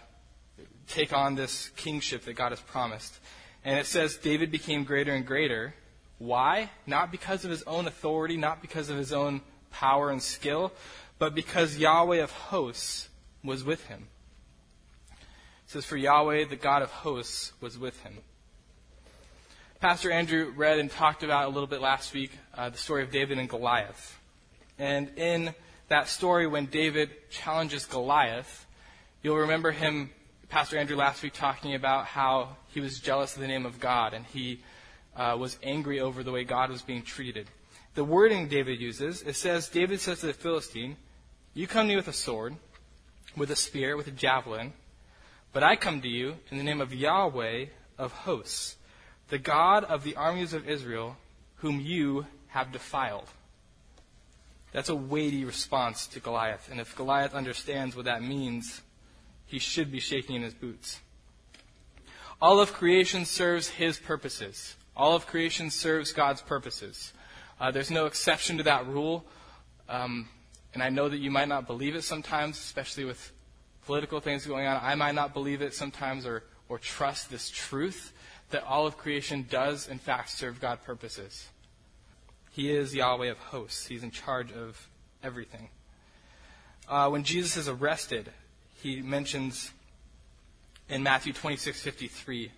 take 0.88 1.14
on 1.14 1.36
this 1.36 1.70
kingship 1.70 2.26
that 2.26 2.34
God 2.34 2.52
has 2.52 2.60
promised. 2.60 3.20
And 3.64 3.80
it 3.80 3.86
says 3.86 4.18
David 4.18 4.52
became 4.52 4.84
greater 4.84 5.14
and 5.14 5.26
greater. 5.26 5.74
Why? 6.20 6.70
Not 6.86 7.12
because 7.12 7.44
of 7.46 7.52
his 7.52 7.64
own 7.64 7.88
authority, 7.88 8.38
not 8.38 8.62
because 8.62 8.90
of 8.90 8.98
his 8.98 9.12
own 9.12 9.42
power 9.72 10.12
and 10.12 10.22
skill, 10.22 10.72
but 11.18 11.34
because 11.34 11.78
Yahweh 11.78 12.18
of 12.18 12.32
hosts 12.32 13.10
was 13.44 13.64
with 13.64 13.86
him. 13.88 14.08
It 15.12 15.18
says, 15.72 15.86
For 15.86 15.98
Yahweh, 15.98 16.46
the 16.46 16.56
God 16.56 16.84
of 16.84 16.92
hosts, 16.92 17.54
was 17.62 17.80
with 17.80 18.00
him. 18.02 18.18
Pastor 19.82 20.12
Andrew 20.12 20.54
read 20.56 20.78
and 20.78 20.92
talked 20.92 21.24
about 21.24 21.46
a 21.46 21.50
little 21.50 21.66
bit 21.66 21.82
last 21.82 22.14
week 22.14 22.30
uh, 22.56 22.70
the 22.70 22.78
story 22.78 23.02
of 23.02 23.10
David 23.10 23.40
and 23.40 23.50
Goliath. 23.50 24.20
And 24.78 25.10
in 25.18 25.56
that 25.88 26.08
story, 26.08 26.46
when 26.46 26.68
David 26.68 27.10
challenges 27.32 27.88
Goliath, 27.88 28.68
you'll 29.24 29.40
remember 29.40 29.72
him, 29.72 30.12
Pastor 30.50 30.78
Andrew, 30.78 30.96
last 30.96 31.24
week 31.24 31.34
talking 31.34 31.74
about 31.74 32.06
how 32.06 32.58
he 32.68 32.80
was 32.80 33.00
jealous 33.00 33.34
of 33.34 33.42
the 33.42 33.48
name 33.48 33.66
of 33.66 33.80
God 33.80 34.14
and 34.14 34.24
he 34.28 34.62
uh, 35.16 35.36
was 35.40 35.58
angry 35.64 36.00
over 36.00 36.22
the 36.22 36.32
way 36.32 36.44
God 36.44 36.70
was 36.70 36.84
being 36.84 37.02
treated. 37.02 37.48
The 37.96 38.04
wording 38.04 38.50
David 38.50 38.80
uses, 38.80 39.24
it 39.24 39.36
says, 39.36 39.68
David 39.68 40.00
says 40.00 40.20
to 40.20 40.28
the 40.28 40.34
Philistine, 40.34 40.96
You 41.56 41.66
come 41.66 41.88
to 41.88 41.90
me 41.90 41.96
with 41.96 42.08
a 42.08 42.14
sword, 42.14 42.56
with 43.36 43.50
a 43.50 43.56
spear, 43.56 43.98
with 43.98 44.06
a 44.06 44.12
javelin, 44.12 44.74
but 45.54 45.64
I 45.64 45.76
come 45.76 46.02
to 46.02 46.08
you 46.08 46.36
in 46.52 46.60
the 46.60 46.64
name 46.64 46.82
of 46.82 46.94
Yahweh 46.94 47.66
of 47.98 48.12
hosts 48.12 48.76
the 49.32 49.40
God 49.40 49.86
of 49.86 50.04
the 50.04 50.18
armies 50.18 50.54
of 50.54 50.68
Israel, 50.68 51.16
whom 51.56 51.80
you 51.80 52.26
have 52.50 52.74
defiled. 52.74 53.30
That's 54.74 54.90
a 54.90 54.96
weighty 54.96 55.46
response 55.46 56.06
to 56.08 56.20
Goliath. 56.20 56.68
And 56.70 56.82
if 56.82 56.98
Goliath 56.98 57.34
understands 57.34 57.96
what 57.96 58.06
that 58.06 58.22
means, 58.22 58.82
he 59.46 59.58
should 59.58 59.90
be 59.90 60.02
shaking 60.02 60.36
in 60.36 60.42
his 60.42 60.54
boots. 60.54 61.00
All 62.42 62.60
of 62.60 62.74
creation 62.74 63.24
serves 63.24 63.70
His 63.70 64.00
purposes. 64.00 64.76
All 64.98 65.16
of 65.16 65.28
creation 65.28 65.70
serves 65.70 66.12
God's 66.12 66.42
purposes. 66.42 67.14
Uh, 67.60 67.72
there's 67.72 67.92
no 67.92 68.08
exception 68.08 68.58
to 68.58 68.64
that 68.64 68.86
rule. 68.88 69.24
Um, 69.88 70.28
and 70.74 70.84
I 70.84 70.90
know 70.90 71.08
that 71.08 71.20
you 71.20 71.32
might 71.32 71.48
not 71.48 71.68
believe 71.68 71.96
it 71.96 72.04
sometimes, 72.04 72.58
especially 72.58 73.06
with 73.06 73.32
political 73.86 74.20
things 74.20 74.46
going 74.46 74.68
on. 74.68 74.80
I 74.84 74.96
might 74.96 75.16
not 75.16 75.34
believe 75.34 75.62
it 75.62 75.74
sometimes 75.74 76.26
or, 76.26 76.44
or 76.68 76.80
trust 76.80 77.30
this 77.30 77.50
truth 77.50 78.12
that 78.52 78.64
all 78.64 78.88
of 78.88 78.98
creation 78.98 79.46
does, 79.50 79.88
in 79.88 80.00
fact, 80.00 80.30
serve 80.30 80.60
God 80.60 80.84
purposes. 80.84 81.50
He 82.52 82.72
is 82.72 82.94
Yahweh 82.94 83.28
of 83.28 83.38
hosts, 83.38 83.88
He's 83.88 84.04
in 84.04 84.12
charge 84.12 84.52
of 84.52 84.90
everything. 85.24 85.70
Uh, 86.88 87.10
when 87.10 87.24
Jesus 87.24 87.56
is 87.56 87.70
arrested, 87.70 88.32
he 88.82 89.02
mentions 89.02 89.72
in 90.90 91.04
Matthew 91.04 91.32
26:53, 91.32 92.52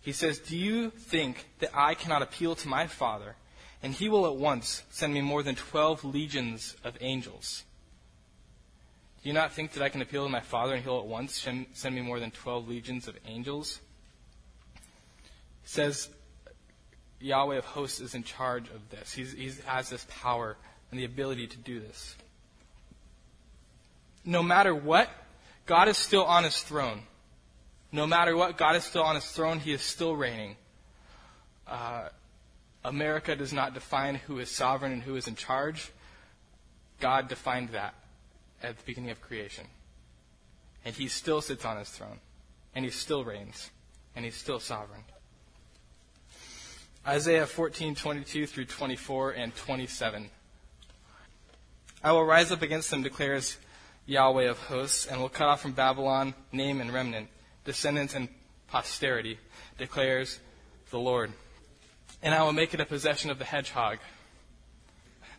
he 0.00 0.12
says, 0.12 0.38
"Do 0.38 0.56
you 0.56 0.90
think 0.90 1.46
that 1.58 1.76
I 1.76 1.94
cannot 1.94 2.22
appeal 2.22 2.54
to 2.56 2.68
my 2.68 2.86
Father, 2.86 3.36
and 3.82 3.92
he 3.92 4.08
will 4.08 4.26
at 4.26 4.36
once 4.36 4.82
send 4.90 5.12
me 5.12 5.20
more 5.20 5.42
than 5.42 5.56
12 5.56 6.04
legions 6.04 6.76
of 6.84 6.96
angels?" 7.00 7.64
Do 9.22 9.28
you 9.28 9.34
not 9.34 9.52
think 9.52 9.72
that 9.72 9.82
I 9.82 9.88
can 9.88 10.00
appeal 10.00 10.24
to 10.24 10.30
my 10.30 10.40
Father, 10.40 10.74
and 10.74 10.84
he'll 10.84 11.00
at 11.00 11.06
once 11.06 11.46
send 11.74 11.94
me 11.94 12.00
more 12.00 12.20
than 12.20 12.30
12 12.30 12.68
legions 12.68 13.08
of 13.08 13.18
angels? 13.26 13.80
Says, 15.66 16.08
Yahweh 17.20 17.56
of 17.56 17.64
hosts 17.64 18.00
is 18.00 18.14
in 18.14 18.22
charge 18.22 18.68
of 18.70 18.88
this. 18.88 19.12
He's, 19.12 19.32
he 19.32 19.52
has 19.66 19.90
this 19.90 20.06
power 20.08 20.56
and 20.90 20.98
the 20.98 21.04
ability 21.04 21.48
to 21.48 21.56
do 21.58 21.80
this. 21.80 22.16
No 24.24 24.44
matter 24.44 24.74
what, 24.74 25.10
God 25.66 25.88
is 25.88 25.98
still 25.98 26.24
on 26.24 26.44
his 26.44 26.62
throne. 26.62 27.02
No 27.90 28.06
matter 28.06 28.36
what, 28.36 28.56
God 28.56 28.76
is 28.76 28.84
still 28.84 29.02
on 29.02 29.16
his 29.16 29.26
throne. 29.26 29.58
He 29.58 29.72
is 29.72 29.82
still 29.82 30.14
reigning. 30.14 30.54
Uh, 31.66 32.10
America 32.84 33.34
does 33.34 33.52
not 33.52 33.74
define 33.74 34.14
who 34.14 34.38
is 34.38 34.48
sovereign 34.48 34.92
and 34.92 35.02
who 35.02 35.16
is 35.16 35.26
in 35.26 35.34
charge. 35.34 35.90
God 37.00 37.28
defined 37.28 37.70
that 37.70 37.94
at 38.62 38.78
the 38.78 38.84
beginning 38.84 39.10
of 39.10 39.20
creation. 39.20 39.66
And 40.84 40.94
he 40.94 41.08
still 41.08 41.40
sits 41.40 41.64
on 41.64 41.76
his 41.76 41.88
throne. 41.88 42.20
And 42.72 42.84
he 42.84 42.92
still 42.92 43.24
reigns. 43.24 43.70
And 44.14 44.24
he's 44.24 44.36
still 44.36 44.60
sovereign. 44.60 45.02
Isaiah 47.06 47.46
14:22 47.46 48.48
through 48.48 48.64
24 48.64 49.30
and 49.30 49.54
27. 49.54 50.28
I 52.02 52.10
will 52.10 52.24
rise 52.24 52.50
up 52.50 52.62
against 52.62 52.90
them, 52.90 53.04
declares 53.04 53.58
Yahweh 54.06 54.50
of 54.50 54.58
hosts, 54.58 55.06
and 55.06 55.20
will 55.20 55.28
cut 55.28 55.46
off 55.46 55.60
from 55.60 55.70
Babylon 55.70 56.34
name 56.50 56.80
and 56.80 56.92
remnant, 56.92 57.28
descendants 57.64 58.14
and 58.14 58.28
posterity, 58.66 59.38
declares 59.78 60.40
the 60.90 60.98
Lord. 60.98 61.32
And 62.22 62.34
I 62.34 62.42
will 62.42 62.52
make 62.52 62.74
it 62.74 62.80
a 62.80 62.86
possession 62.86 63.30
of 63.30 63.38
the 63.38 63.44
hedgehog. 63.44 63.98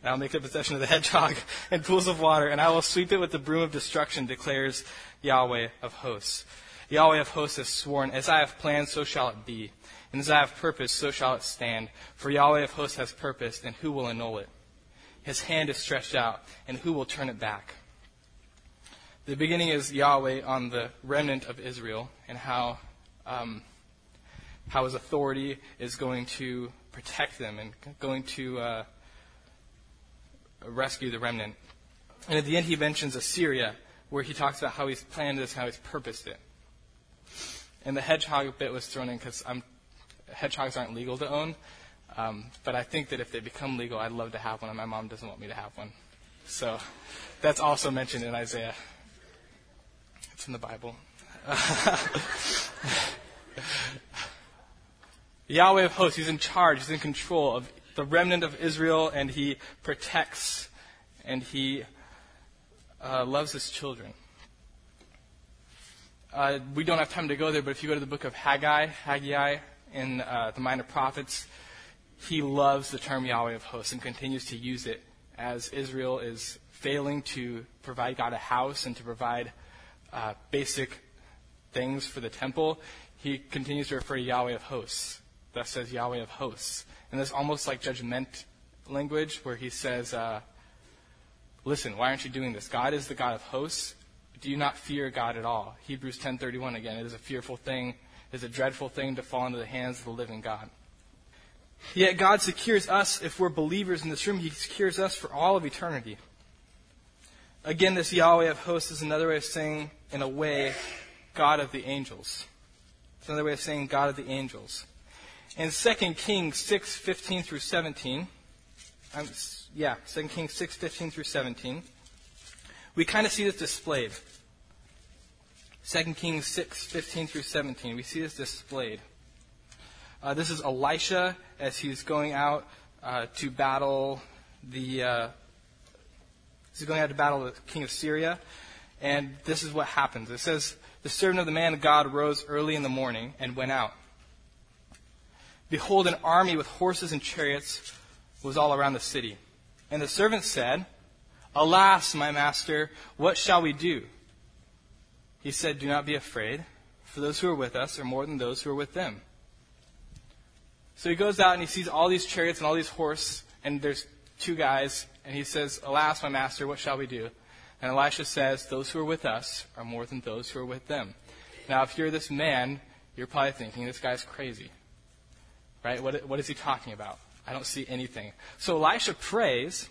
And 0.02 0.08
I 0.08 0.12
will 0.12 0.20
make 0.20 0.34
it 0.34 0.38
a 0.38 0.42
possession 0.42 0.76
of 0.76 0.80
the 0.80 0.88
hedgehog 0.96 1.36
and 1.70 1.84
pools 1.84 2.08
of 2.08 2.22
water, 2.22 2.48
and 2.48 2.62
I 2.62 2.70
will 2.70 2.82
sweep 2.82 3.12
it 3.12 3.18
with 3.18 3.32
the 3.32 3.40
broom 3.40 3.64
of 3.64 3.74
destruction, 3.74 4.26
declares 4.26 4.86
Yahweh 5.22 5.68
of 5.82 5.92
hosts. 5.92 6.46
Yahweh 6.90 7.20
of 7.20 7.28
hosts 7.28 7.58
has 7.58 7.68
sworn, 7.68 8.12
As 8.12 8.30
I 8.30 8.40
have 8.40 8.58
planned, 8.58 8.88
so 8.88 9.04
shall 9.04 9.28
it 9.28 9.46
be. 9.46 9.72
And 10.12 10.22
as 10.22 10.30
I 10.30 10.40
have 10.40 10.56
purposed, 10.56 10.96
so 10.96 11.12
shall 11.12 11.36
it 11.36 11.44
stand. 11.44 11.90
For 12.16 12.30
Yahweh 12.30 12.64
of 12.64 12.72
hosts 12.72 12.98
has 12.98 13.12
purposed, 13.12 13.66
and 13.66 13.76
who 13.76 13.92
will 13.92 14.08
annul 14.08 14.38
it? 14.38 14.50
His 15.24 15.42
hand 15.42 15.70
is 15.70 15.78
stretched 15.78 16.16
out, 16.16 16.44
and 16.68 16.78
who 16.78 16.94
will 16.94 17.06
turn 17.06 17.30
it 17.30 17.40
back? 17.40 17.74
The 19.26 19.36
beginning 19.36 19.68
is 19.70 19.92
Yahweh 19.92 20.44
on 20.44 20.70
the 20.70 20.90
remnant 21.04 21.46
of 21.46 21.60
Israel, 21.60 22.10
and 22.30 22.38
how, 22.38 22.80
um, 23.26 23.62
how 24.70 24.86
his 24.86 24.94
authority 24.94 25.58
is 25.80 25.96
going 25.96 26.28
to 26.38 26.72
protect 26.94 27.38
them 27.38 27.60
and 27.60 27.74
going 28.00 28.24
to 28.24 28.60
uh, 28.60 28.84
rescue 30.66 31.12
the 31.12 31.20
remnant. 31.20 31.56
And 32.30 32.38
at 32.38 32.46
the 32.46 32.56
end, 32.56 32.66
he 32.66 32.78
mentions 32.78 33.16
Assyria, 33.16 33.76
where 34.10 34.24
he 34.24 34.34
talks 34.34 34.60
about 34.60 34.72
how 34.72 34.88
he's 34.88 35.04
planned 35.04 35.38
this, 35.38 35.54
how 35.54 35.66
he's 35.66 35.78
purposed 35.78 36.28
it. 36.28 36.38
And 37.84 37.96
the 37.96 38.02
hedgehog 38.02 38.58
bit 38.58 38.72
was 38.72 38.88
thrown 38.88 39.10
in 39.10 39.18
because 39.18 39.44
I'm 39.46 39.64
hedgehogs 40.32 40.78
aren't 40.78 40.94
legal 40.94 41.18
to 41.18 41.30
own. 41.30 41.56
Um, 42.16 42.46
but 42.64 42.76
I 42.76 42.84
think 42.84 43.10
that 43.10 43.20
if 43.20 43.32
they 43.32 43.40
become 43.40 43.78
legal, 43.78 44.00
I'd 44.00 44.12
love 44.12 44.32
to 44.32 44.38
have 44.38 44.62
one, 44.62 44.70
and 44.70 44.78
my 44.78 44.86
mom 44.86 45.08
doesn't 45.08 45.28
want 45.28 45.40
me 45.40 45.48
to 45.48 45.54
have 45.54 45.72
one. 45.76 45.92
So 46.48 46.80
that's 47.42 47.60
also 47.60 47.92
mentioned 47.92 48.24
in 48.24 48.34
Isaiah. 48.34 48.74
It's 50.34 50.48
in 50.48 50.54
the 50.54 50.60
Bible. 50.60 50.96
Yahweh 55.48 55.84
of 55.84 55.94
hosts, 55.94 56.18
he's 56.18 56.28
in 56.28 56.40
charge, 56.40 56.80
he's 56.80 56.90
in 56.90 57.00
control 57.00 57.56
of 57.56 57.72
the 57.96 58.04
remnant 58.04 58.44
of 58.44 58.60
Israel, 58.60 59.10
and 59.10 59.32
he 59.32 59.58
protects 59.84 60.70
and 61.24 61.44
he 61.44 61.84
uh, 63.04 63.26
loves 63.26 63.52
his 63.52 63.70
children. 63.70 64.14
Uh, 66.34 66.60
we 66.76 66.84
don't 66.84 66.98
have 66.98 67.12
time 67.12 67.28
to 67.30 67.36
go 67.36 67.52
there, 67.52 67.62
but 67.62 67.72
if 67.72 67.84
you 67.84 67.90
go 67.90 67.96
to 67.96 68.00
the 68.00 68.06
book 68.06 68.24
of 68.24 68.34
Haggai, 68.34 68.88
Haggai, 68.88 69.58
in 69.98 70.22
uh, 70.22 70.52
the 70.54 70.62
Minor 70.62 70.84
Prophets, 70.84 71.48
he 72.20 72.42
loves 72.42 72.92
the 72.92 73.00
term 73.00 73.26
Yahweh 73.26 73.54
of 73.54 73.64
hosts 73.64 73.92
and 73.92 74.02
continues 74.02 74.46
to 74.46 74.56
use 74.56 74.86
it 74.86 75.02
as 75.38 75.70
Israel 75.70 76.20
is 76.20 76.60
failing 76.70 77.24
to 77.24 77.66
provide 77.82 78.16
God 78.18 78.34
a 78.34 78.38
house 78.38 78.86
and 78.86 78.96
to 78.98 79.04
provide 79.04 79.52
uh, 80.14 80.34
basic 80.52 81.00
things 81.74 82.06
for 82.06 82.20
the 82.20 82.30
temple. 82.30 82.80
He 83.18 83.40
continues 83.40 83.88
to 83.90 83.96
refer 83.96 84.16
to 84.16 84.22
Yahweh 84.22 84.54
of 84.54 84.62
hosts. 84.62 85.22
Thus 85.54 85.70
says 85.70 85.92
Yahweh 85.92 86.18
of 86.18 86.30
hosts. 86.30 86.86
And 87.12 87.20
there's 87.20 87.32
almost 87.32 87.68
like 87.68 87.82
judgment 87.82 88.46
language 88.88 89.40
where 89.44 89.56
he 89.56 89.72
says, 89.72 90.14
uh, 90.14 90.42
listen, 91.66 91.98
why 91.98 92.10
aren't 92.10 92.24
you 92.24 92.30
doing 92.30 92.54
this? 92.54 92.68
God 92.68 92.94
is 92.94 93.08
the 93.08 93.16
God 93.16 93.34
of 93.34 93.42
hosts. 93.42 93.96
Do 94.42 94.52
you 94.52 94.58
not 94.58 94.78
fear 94.78 95.10
God 95.10 95.36
at 95.36 95.46
all? 95.46 95.76
Hebrews 95.88 96.20
10:31 96.20 96.76
again. 96.76 96.98
It 97.00 97.06
is 97.08 97.16
a 97.16 97.18
fearful 97.18 97.58
thing 97.58 97.96
is 98.32 98.44
a 98.44 98.50
dreadful 98.50 98.90
thing 98.90 99.16
to 99.16 99.24
fall 99.24 99.46
into 99.46 99.58
the 99.58 99.66
hands 99.66 100.00
of 100.00 100.06
the 100.06 100.12
living 100.12 100.42
God. 100.42 100.70
Yet 101.94 102.18
God 102.18 102.42
secures 102.42 102.90
us, 102.90 103.22
if 103.22 103.40
we're 103.40 103.50
believers 103.50 104.04
in 104.04 104.10
this 104.10 104.26
room, 104.28 104.40
He 104.40 104.50
secures 104.50 105.00
us 105.00 105.16
for 105.16 105.32
all 105.32 105.56
of 105.56 105.66
eternity. 105.66 106.18
Again, 107.64 107.96
this 107.96 108.14
Yahweh 108.14 108.50
of 108.50 108.60
hosts 108.60 108.92
is 108.92 109.02
another 109.02 109.28
way 109.28 109.38
of 109.38 109.44
saying, 109.44 109.92
in 110.12 110.22
a 110.22 110.28
way, 110.28 110.74
God 111.34 111.60
of 111.60 111.72
the 111.72 111.86
angels. 111.86 112.46
It's 113.20 113.30
another 113.30 113.44
way 113.44 113.54
of 113.54 113.60
saying 113.60 113.88
God 113.88 114.10
of 114.10 114.16
the 114.16 114.30
angels. 114.30 114.86
In 115.58 115.72
2 115.72 116.14
Kings 116.14 116.58
6, 116.58 116.96
15 116.96 117.44
through 117.44 117.60
17, 117.60 118.28
um, 119.16 119.30
yeah, 119.76 119.96
2 120.08 120.28
Kings 120.28 120.54
6, 120.54 120.76
15 120.76 121.12
through 121.12 121.24
17, 121.24 121.84
we 122.96 123.06
kind 123.06 123.26
of 123.26 123.32
see 123.32 123.44
this 123.44 123.58
displayed. 123.58 124.12
2 125.90 126.16
Kings 126.16 126.46
6, 126.48 126.86
15 126.88 127.28
through 127.28 127.44
17. 127.44 127.96
We 127.96 128.04
see 128.04 128.20
this 128.20 128.36
displayed. 128.36 129.00
Uh, 130.22 130.34
this 130.34 130.50
is 130.50 130.62
Elisha 130.62 131.38
as 131.62 131.78
he's 131.78 132.04
going 132.04 132.34
out 132.34 132.68
uh, 133.02 133.28
to 133.38 133.50
battle 133.50 134.22
the. 134.70 135.04
Uh, 135.04 135.28
he's 136.78 136.86
going 136.86 137.00
out 137.00 137.08
to 137.08 137.16
battle 137.16 137.46
the 137.46 137.54
king 137.68 137.84
of 137.84 137.92
Syria, 137.92 138.38
and 139.02 139.38
this 139.46 139.64
is 139.64 139.72
what 139.72 139.88
happens. 139.88 140.30
It 140.30 140.40
says, 140.40 140.76
"The 141.04 141.10
servant 141.10 141.40
of 141.40 141.46
the 141.46 141.54
man 141.54 141.74
of 141.74 141.80
God 141.80 142.14
rose 142.14 142.44
early 142.50 142.76
in 142.76 142.84
the 142.84 142.90
morning 142.90 143.34
and 143.40 143.56
went 143.56 143.72
out. 143.72 143.94
Behold, 145.70 146.06
an 146.08 146.16
army 146.22 146.58
with 146.58 146.68
horses 146.68 147.14
and 147.14 147.22
chariots 147.22 147.94
was 148.44 148.58
all 148.58 148.74
around 148.74 148.92
the 148.92 149.00
city, 149.00 149.38
and 149.90 150.02
the 150.02 150.10
servant 150.10 150.44
said, 150.44 150.86
Alas, 151.56 152.14
my 152.14 152.32
master, 152.32 152.92
what 153.16 153.38
shall 153.38 153.62
we 153.62 153.72
do?" 153.72 154.04
He 155.48 155.54
said, 155.54 155.80
Do 155.80 155.88
not 155.88 156.06
be 156.06 156.16
afraid, 156.16 156.66
for 157.06 157.22
those 157.22 157.40
who 157.40 157.48
are 157.48 157.56
with 157.56 157.78
us 157.78 157.98
are 158.00 158.04
more 158.04 158.26
than 158.26 158.38
those 158.38 158.62
who 158.62 158.70
are 158.70 158.76
with 158.76 158.94
them. 158.94 159.22
So 160.98 161.10
he 161.10 161.16
goes 161.16 161.40
out 161.40 161.54
and 161.54 161.62
he 161.62 161.68
sees 161.68 161.88
all 161.88 162.10
these 162.10 162.26
chariots 162.26 162.60
and 162.60 162.68
all 162.68 162.74
these 162.74 162.90
horses, 162.90 163.44
and 163.64 163.82
there's 163.82 164.06
two 164.40 164.56
guys, 164.56 165.06
and 165.24 165.34
he 165.34 165.46
says, 165.46 165.80
Alas, 165.86 166.22
my 166.22 166.28
master, 166.28 166.68
what 166.68 166.80
shall 166.80 166.98
we 166.98 167.08
do? 167.08 167.30
And 167.82 167.94
Elisha 167.94 168.26
says, 168.26 168.66
Those 168.66 168.90
who 168.90 169.00
are 169.00 169.06
with 169.06 169.24
us 169.24 169.66
are 169.78 169.86
more 169.86 170.06
than 170.06 170.20
those 170.20 170.50
who 170.50 170.60
are 170.60 170.66
with 170.66 170.86
them. 170.90 171.14
Now, 171.70 171.84
if 171.84 171.98
you're 171.98 172.12
this 172.12 172.30
man, 172.30 172.82
you're 173.16 173.26
probably 173.26 173.54
thinking, 173.54 173.86
This 173.86 174.00
guy's 174.00 174.26
crazy. 174.26 174.70
Right? 175.82 176.04
What, 176.04 176.28
what 176.28 176.42
is 176.42 176.48
he 176.48 176.56
talking 176.56 176.92
about? 176.92 177.20
I 177.48 177.54
don't 177.54 177.66
see 177.66 177.86
anything. 177.88 178.34
So 178.58 178.84
Elisha 178.84 179.14
prays, 179.14 179.88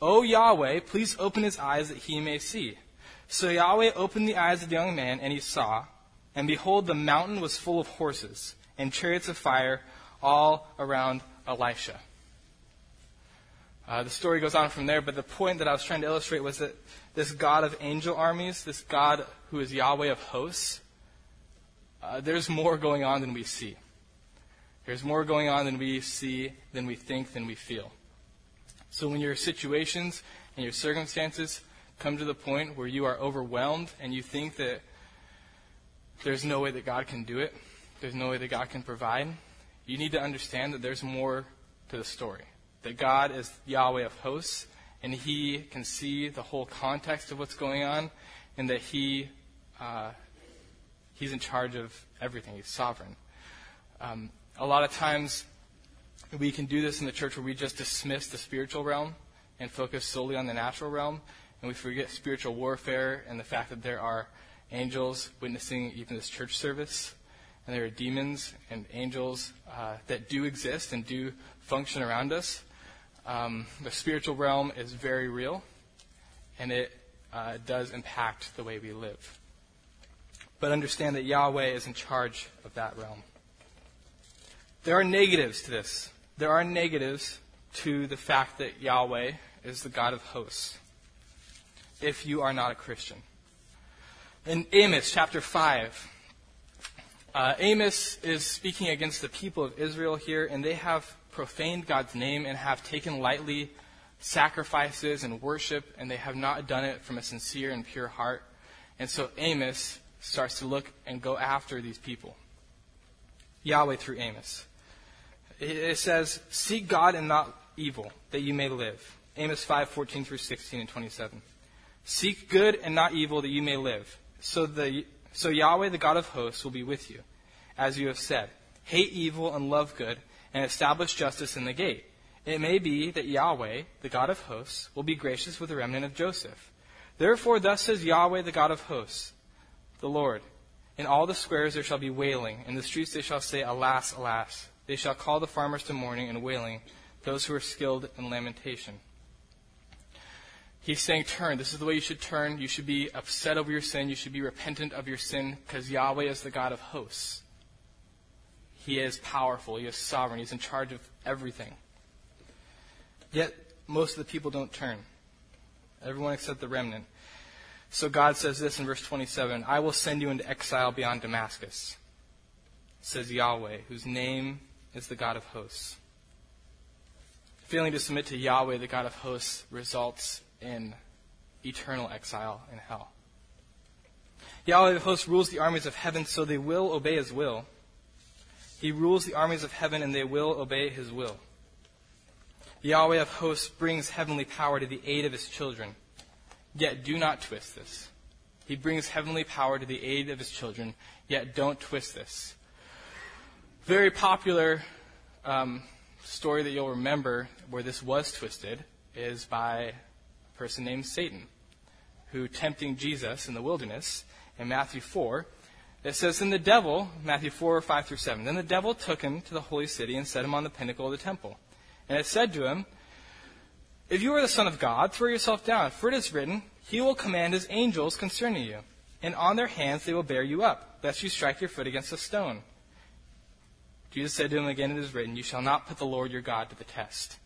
O 0.00 0.22
Yahweh, 0.22 0.82
please 0.86 1.16
open 1.18 1.42
his 1.42 1.58
eyes 1.58 1.88
that 1.88 1.98
he 1.98 2.20
may 2.20 2.38
see. 2.38 2.78
So 3.28 3.48
Yahweh 3.48 3.92
opened 3.96 4.28
the 4.28 4.36
eyes 4.36 4.62
of 4.62 4.68
the 4.68 4.76
young 4.76 4.94
man, 4.94 5.20
and 5.20 5.32
he 5.32 5.40
saw, 5.40 5.86
and 6.34 6.46
behold, 6.46 6.86
the 6.86 6.94
mountain 6.94 7.40
was 7.40 7.56
full 7.56 7.80
of 7.80 7.86
horses 7.88 8.54
and 8.78 8.92
chariots 8.92 9.28
of 9.28 9.36
fire 9.36 9.80
all 10.22 10.68
around 10.78 11.22
Elisha. 11.46 11.98
Uh, 13.86 14.02
the 14.02 14.10
story 14.10 14.40
goes 14.40 14.54
on 14.54 14.70
from 14.70 14.86
there, 14.86 15.02
but 15.02 15.14
the 15.14 15.22
point 15.22 15.58
that 15.58 15.68
I 15.68 15.72
was 15.72 15.84
trying 15.84 16.00
to 16.00 16.06
illustrate 16.06 16.42
was 16.42 16.58
that 16.58 16.74
this 17.14 17.32
God 17.32 17.64
of 17.64 17.76
angel 17.80 18.16
armies, 18.16 18.64
this 18.64 18.80
God 18.80 19.24
who 19.50 19.60
is 19.60 19.72
Yahweh 19.72 20.08
of 20.08 20.22
hosts, 20.22 20.80
uh, 22.02 22.20
there's 22.20 22.48
more 22.48 22.76
going 22.76 23.04
on 23.04 23.20
than 23.20 23.34
we 23.34 23.44
see. 23.44 23.76
There's 24.86 25.04
more 25.04 25.24
going 25.24 25.48
on 25.48 25.64
than 25.64 25.78
we 25.78 26.00
see, 26.00 26.52
than 26.72 26.86
we 26.86 26.96
think, 26.96 27.32
than 27.32 27.46
we 27.46 27.54
feel. 27.54 27.92
So 28.90 29.08
when 29.08 29.20
your 29.20 29.34
situations 29.34 30.22
and 30.56 30.64
your 30.64 30.72
circumstances 30.72 31.60
come 31.98 32.18
to 32.18 32.24
the 32.24 32.34
point 32.34 32.76
where 32.76 32.86
you 32.86 33.04
are 33.04 33.16
overwhelmed 33.18 33.90
and 34.00 34.12
you 34.12 34.22
think 34.22 34.56
that 34.56 34.80
there's 36.22 36.44
no 36.44 36.60
way 36.60 36.70
that 36.70 36.84
God 36.84 37.06
can 37.06 37.24
do 37.24 37.38
it, 37.38 37.54
there's 38.00 38.14
no 38.14 38.30
way 38.30 38.38
that 38.38 38.48
God 38.48 38.70
can 38.70 38.82
provide, 38.82 39.28
you 39.86 39.98
need 39.98 40.12
to 40.12 40.20
understand 40.20 40.72
that 40.74 40.82
there's 40.82 41.02
more 41.02 41.44
to 41.90 41.96
the 41.96 42.04
story. 42.04 42.44
That 42.82 42.96
God 42.96 43.34
is 43.34 43.50
Yahweh 43.66 44.04
of 44.04 44.12
hosts, 44.20 44.66
and 45.02 45.12
He 45.12 45.58
can 45.70 45.84
see 45.84 46.28
the 46.28 46.42
whole 46.42 46.66
context 46.66 47.32
of 47.32 47.38
what's 47.38 47.54
going 47.54 47.82
on, 47.82 48.10
and 48.56 48.70
that 48.70 48.80
He 48.80 49.28
uh, 49.80 50.10
He's 51.14 51.32
in 51.32 51.38
charge 51.38 51.76
of 51.76 51.94
everything. 52.20 52.56
He's 52.56 52.68
sovereign. 52.68 53.14
Um, 54.00 54.30
a 54.58 54.66
lot 54.66 54.82
of 54.82 54.92
times, 54.92 55.44
we 56.38 56.50
can 56.50 56.66
do 56.66 56.82
this 56.82 57.00
in 57.00 57.06
the 57.06 57.12
church 57.12 57.36
where 57.36 57.44
we 57.44 57.54
just 57.54 57.76
dismiss 57.76 58.26
the 58.26 58.38
spiritual 58.38 58.82
realm 58.82 59.14
and 59.60 59.70
focus 59.70 60.04
solely 60.04 60.34
on 60.34 60.46
the 60.46 60.54
natural 60.54 60.90
realm, 60.90 61.20
and 61.60 61.68
we 61.68 61.74
forget 61.74 62.10
spiritual 62.10 62.54
warfare 62.54 63.24
and 63.28 63.38
the 63.38 63.44
fact 63.44 63.70
that 63.70 63.82
there 63.82 64.00
are 64.00 64.28
angels 64.72 65.30
witnessing 65.40 65.92
even 65.96 66.16
this 66.16 66.28
church 66.28 66.56
service, 66.56 67.14
and 67.66 67.74
there 67.74 67.84
are 67.84 67.90
demons 67.90 68.52
and 68.70 68.84
angels 68.92 69.52
uh, 69.70 69.96
that 70.06 70.28
do 70.28 70.44
exist 70.44 70.92
and 70.92 71.06
do 71.06 71.32
function 71.60 72.02
around 72.02 72.32
us. 72.32 72.62
Um, 73.26 73.66
the 73.82 73.90
spiritual 73.90 74.34
realm 74.34 74.72
is 74.76 74.92
very 74.92 75.28
real, 75.28 75.62
and 76.58 76.70
it 76.70 76.92
uh, 77.32 77.58
does 77.64 77.92
impact 77.92 78.56
the 78.56 78.64
way 78.64 78.78
we 78.78 78.92
live. 78.92 79.38
But 80.60 80.72
understand 80.72 81.16
that 81.16 81.24
Yahweh 81.24 81.68
is 81.68 81.86
in 81.86 81.94
charge 81.94 82.48
of 82.64 82.74
that 82.74 82.96
realm. 82.98 83.22
There 84.84 84.98
are 84.98 85.04
negatives 85.04 85.62
to 85.62 85.70
this. 85.70 86.10
There 86.36 86.50
are 86.50 86.64
negatives 86.64 87.38
to 87.74 88.06
the 88.06 88.16
fact 88.16 88.58
that 88.58 88.82
Yahweh 88.82 89.32
is 89.64 89.82
the 89.82 89.88
God 89.88 90.12
of 90.12 90.22
hosts 90.22 90.78
if 92.00 92.26
you 92.26 92.42
are 92.42 92.52
not 92.52 92.70
a 92.70 92.74
Christian. 92.74 93.22
In 94.46 94.66
Amos 94.72 95.10
chapter 95.10 95.40
5, 95.40 96.10
uh, 97.34 97.54
Amos 97.58 98.18
is 98.22 98.44
speaking 98.44 98.88
against 98.88 99.22
the 99.22 99.28
people 99.28 99.64
of 99.64 99.78
Israel 99.78 100.16
here, 100.16 100.46
and 100.46 100.64
they 100.64 100.74
have 100.74 101.16
profaned 101.32 101.86
God's 101.86 102.14
name 102.14 102.46
and 102.46 102.56
have 102.56 102.84
taken 102.84 103.20
lightly 103.20 103.70
sacrifices 104.20 105.24
and 105.24 105.42
worship, 105.42 105.84
and 105.98 106.10
they 106.10 106.16
have 106.16 106.36
not 106.36 106.66
done 106.66 106.84
it 106.84 107.02
from 107.02 107.18
a 107.18 107.22
sincere 107.22 107.70
and 107.70 107.86
pure 107.86 108.08
heart. 108.08 108.42
And 108.98 109.10
so 109.10 109.30
Amos 109.36 109.98
starts 110.20 110.60
to 110.60 110.66
look 110.66 110.90
and 111.06 111.20
go 111.20 111.36
after 111.36 111.80
these 111.80 111.98
people. 111.98 112.36
Yahweh 113.62 113.96
through 113.96 114.18
Amos. 114.18 114.64
It 115.58 115.98
says, 115.98 116.40
Seek 116.50 116.88
God 116.88 117.14
and 117.14 117.28
not 117.28 117.56
evil, 117.76 118.12
that 118.30 118.40
you 118.40 118.54
may 118.54 118.68
live. 118.68 119.16
Amos 119.36 119.64
5, 119.64 119.88
14 119.88 120.24
through 120.24 120.38
16 120.38 120.80
and 120.80 120.88
27. 120.88 121.42
Seek 122.04 122.48
good 122.48 122.78
and 122.82 122.94
not 122.94 123.14
evil, 123.14 123.42
that 123.42 123.48
you 123.48 123.62
may 123.62 123.76
live. 123.76 124.18
So, 124.40 124.66
the, 124.66 125.06
so 125.32 125.48
Yahweh, 125.48 125.88
the 125.88 125.98
God 125.98 126.16
of 126.16 126.28
hosts, 126.28 126.64
will 126.64 126.70
be 126.70 126.82
with 126.82 127.10
you, 127.10 127.20
as 127.78 127.98
you 127.98 128.08
have 128.08 128.18
said. 128.18 128.50
Hate 128.84 129.12
evil 129.12 129.54
and 129.54 129.70
love 129.70 129.96
good, 129.96 130.18
and 130.52 130.64
establish 130.64 131.14
justice 131.14 131.56
in 131.56 131.64
the 131.64 131.72
gate. 131.72 132.04
It 132.44 132.60
may 132.60 132.78
be 132.78 133.10
that 133.10 133.26
Yahweh, 133.26 133.82
the 134.02 134.08
God 134.08 134.28
of 134.28 134.40
hosts, 134.42 134.90
will 134.94 135.02
be 135.02 135.14
gracious 135.14 135.58
with 135.58 135.70
the 135.70 135.76
remnant 135.76 136.04
of 136.04 136.14
Joseph. 136.14 136.70
Therefore, 137.16 137.58
thus 137.58 137.80
says 137.82 138.04
Yahweh, 138.04 138.42
the 138.42 138.52
God 138.52 138.70
of 138.70 138.82
hosts, 138.82 139.32
the 140.00 140.08
Lord. 140.08 140.42
In 140.98 141.06
all 141.06 141.26
the 141.26 141.34
squares 141.34 141.74
there 141.74 141.82
shall 141.82 141.98
be 141.98 142.10
wailing. 142.10 142.64
In 142.66 142.74
the 142.74 142.82
streets 142.82 143.12
they 143.12 143.22
shall 143.22 143.40
say, 143.40 143.62
Alas, 143.62 144.14
alas. 144.14 144.68
They 144.86 144.96
shall 144.96 145.14
call 145.14 145.40
the 145.40 145.46
farmers 145.46 145.84
to 145.84 145.94
mourning 145.94 146.28
and 146.28 146.42
wailing, 146.42 146.82
those 147.22 147.46
who 147.46 147.54
are 147.54 147.60
skilled 147.60 148.10
in 148.18 148.28
lamentation. 148.28 149.00
He's 150.84 151.00
saying, 151.00 151.24
turn. 151.24 151.56
This 151.56 151.72
is 151.72 151.78
the 151.78 151.86
way 151.86 151.94
you 151.94 152.00
should 152.02 152.20
turn. 152.20 152.58
You 152.58 152.68
should 152.68 152.84
be 152.84 153.08
upset 153.14 153.56
over 153.56 153.72
your 153.72 153.80
sin. 153.80 154.10
You 154.10 154.14
should 154.14 154.34
be 154.34 154.42
repentant 154.42 154.92
of 154.92 155.08
your 155.08 155.16
sin 155.16 155.56
because 155.66 155.90
Yahweh 155.90 156.24
is 156.24 156.42
the 156.42 156.50
God 156.50 156.72
of 156.72 156.80
hosts. 156.80 157.42
He 158.74 159.00
is 159.00 159.16
powerful. 159.16 159.76
He 159.76 159.86
is 159.86 159.96
sovereign. 159.96 160.40
He's 160.40 160.52
in 160.52 160.58
charge 160.58 160.92
of 160.92 161.00
everything. 161.24 161.72
Yet, 163.32 163.54
most 163.86 164.18
of 164.18 164.26
the 164.26 164.30
people 164.30 164.50
don't 164.50 164.70
turn. 164.70 164.98
Everyone 166.04 166.34
except 166.34 166.60
the 166.60 166.68
remnant. 166.68 167.06
So 167.88 168.10
God 168.10 168.36
says 168.36 168.58
this 168.58 168.78
in 168.78 168.84
verse 168.84 169.00
27 169.00 169.64
I 169.66 169.80
will 169.80 169.92
send 169.92 170.20
you 170.20 170.28
into 170.28 170.46
exile 170.46 170.92
beyond 170.92 171.22
Damascus, 171.22 171.96
says 173.00 173.32
Yahweh, 173.32 173.78
whose 173.88 174.04
name 174.04 174.60
is 174.92 175.06
the 175.06 175.16
God 175.16 175.38
of 175.38 175.44
hosts. 175.44 175.96
Failing 177.68 177.92
to 177.92 177.98
submit 177.98 178.26
to 178.26 178.36
Yahweh, 178.36 178.76
the 178.76 178.86
God 178.86 179.06
of 179.06 179.14
hosts, 179.14 179.64
results 179.70 180.42
in 180.64 180.94
eternal 181.64 182.10
exile 182.10 182.62
in 182.72 182.78
hell. 182.78 183.10
Yahweh 184.66 184.96
of 184.96 185.02
hosts 185.02 185.28
rules 185.28 185.50
the 185.50 185.58
armies 185.58 185.86
of 185.86 185.94
heaven, 185.94 186.24
so 186.24 186.44
they 186.44 186.58
will 186.58 186.92
obey 186.92 187.16
his 187.16 187.32
will. 187.32 187.66
He 188.80 188.92
rules 188.92 189.24
the 189.24 189.34
armies 189.34 189.62
of 189.62 189.72
heaven, 189.72 190.02
and 190.02 190.14
they 190.14 190.24
will 190.24 190.50
obey 190.50 190.88
his 190.88 191.12
will. 191.12 191.36
Yahweh 192.82 193.20
of 193.20 193.28
hosts 193.28 193.68
brings 193.68 194.10
heavenly 194.10 194.44
power 194.44 194.80
to 194.80 194.86
the 194.86 195.00
aid 195.06 195.24
of 195.24 195.32
his 195.32 195.48
children. 195.48 195.94
Yet 196.74 197.04
do 197.04 197.16
not 197.18 197.40
twist 197.40 197.74
this. 197.74 198.08
He 198.66 198.76
brings 198.76 199.08
heavenly 199.08 199.44
power 199.44 199.78
to 199.78 199.86
the 199.86 200.02
aid 200.02 200.30
of 200.30 200.38
his 200.38 200.50
children, 200.50 200.94
yet 201.28 201.54
don't 201.54 201.78
twist 201.78 202.14
this. 202.14 202.54
Very 203.84 204.10
popular 204.10 204.82
um, 205.44 205.82
story 206.24 206.62
that 206.62 206.70
you'll 206.70 206.90
remember 206.90 207.48
where 207.68 207.82
this 207.82 208.02
was 208.02 208.32
twisted 208.32 208.84
is 209.14 209.44
by 209.44 209.92
a 210.54 210.58
person 210.58 210.84
named 210.84 211.06
Satan, 211.06 211.48
who 212.32 212.48
tempting 212.48 212.96
Jesus 212.96 213.48
in 213.48 213.54
the 213.54 213.62
wilderness 213.62 214.24
in 214.58 214.68
Matthew 214.68 215.00
4, 215.00 215.46
it 216.04 216.14
says, 216.14 216.38
Then 216.38 216.50
the 216.50 216.58
devil, 216.58 217.08
Matthew 217.24 217.50
4, 217.50 217.80
5 217.80 218.06
through 218.06 218.18
7, 218.18 218.44
then 218.44 218.54
the 218.54 218.62
devil 218.62 218.94
took 218.94 219.22
him 219.22 219.40
to 219.42 219.54
the 219.54 219.60
holy 219.60 219.86
city 219.86 220.16
and 220.16 220.26
set 220.26 220.44
him 220.44 220.54
on 220.54 220.64
the 220.64 220.70
pinnacle 220.70 221.06
of 221.06 221.12
the 221.12 221.18
temple. 221.18 221.58
And 222.08 222.18
it 222.18 222.26
said 222.26 222.52
to 222.52 222.66
him, 222.66 222.86
If 224.10 224.22
you 224.22 224.34
are 224.34 224.42
the 224.42 224.48
Son 224.48 224.66
of 224.66 224.78
God, 224.78 225.12
throw 225.12 225.28
yourself 225.28 225.64
down, 225.64 225.90
for 225.90 226.08
it 226.08 226.14
is 226.14 226.32
written, 226.32 226.62
He 226.86 227.00
will 227.00 227.14
command 227.14 227.54
His 227.54 227.66
angels 227.70 228.16
concerning 228.16 228.64
you, 228.64 228.80
and 229.22 229.34
on 229.34 229.56
their 229.56 229.66
hands 229.66 230.04
they 230.04 230.12
will 230.12 230.22
bear 230.22 230.42
you 230.42 230.62
up, 230.62 230.98
lest 231.02 231.22
you 231.22 231.30
strike 231.30 231.60
your 231.60 231.70
foot 231.70 231.86
against 231.86 232.12
a 232.12 232.18
stone. 232.18 232.62
Jesus 234.10 234.34
said 234.34 234.50
to 234.50 234.58
him 234.58 234.66
again, 234.66 234.92
It 234.92 234.98
is 234.98 235.14
written, 235.14 235.36
You 235.36 235.42
shall 235.42 235.62
not 235.62 235.88
put 235.88 235.96
the 235.96 236.06
Lord 236.06 236.30
your 236.30 236.42
God 236.42 236.70
to 236.70 236.76
the 236.76 236.84
test. 236.84 237.38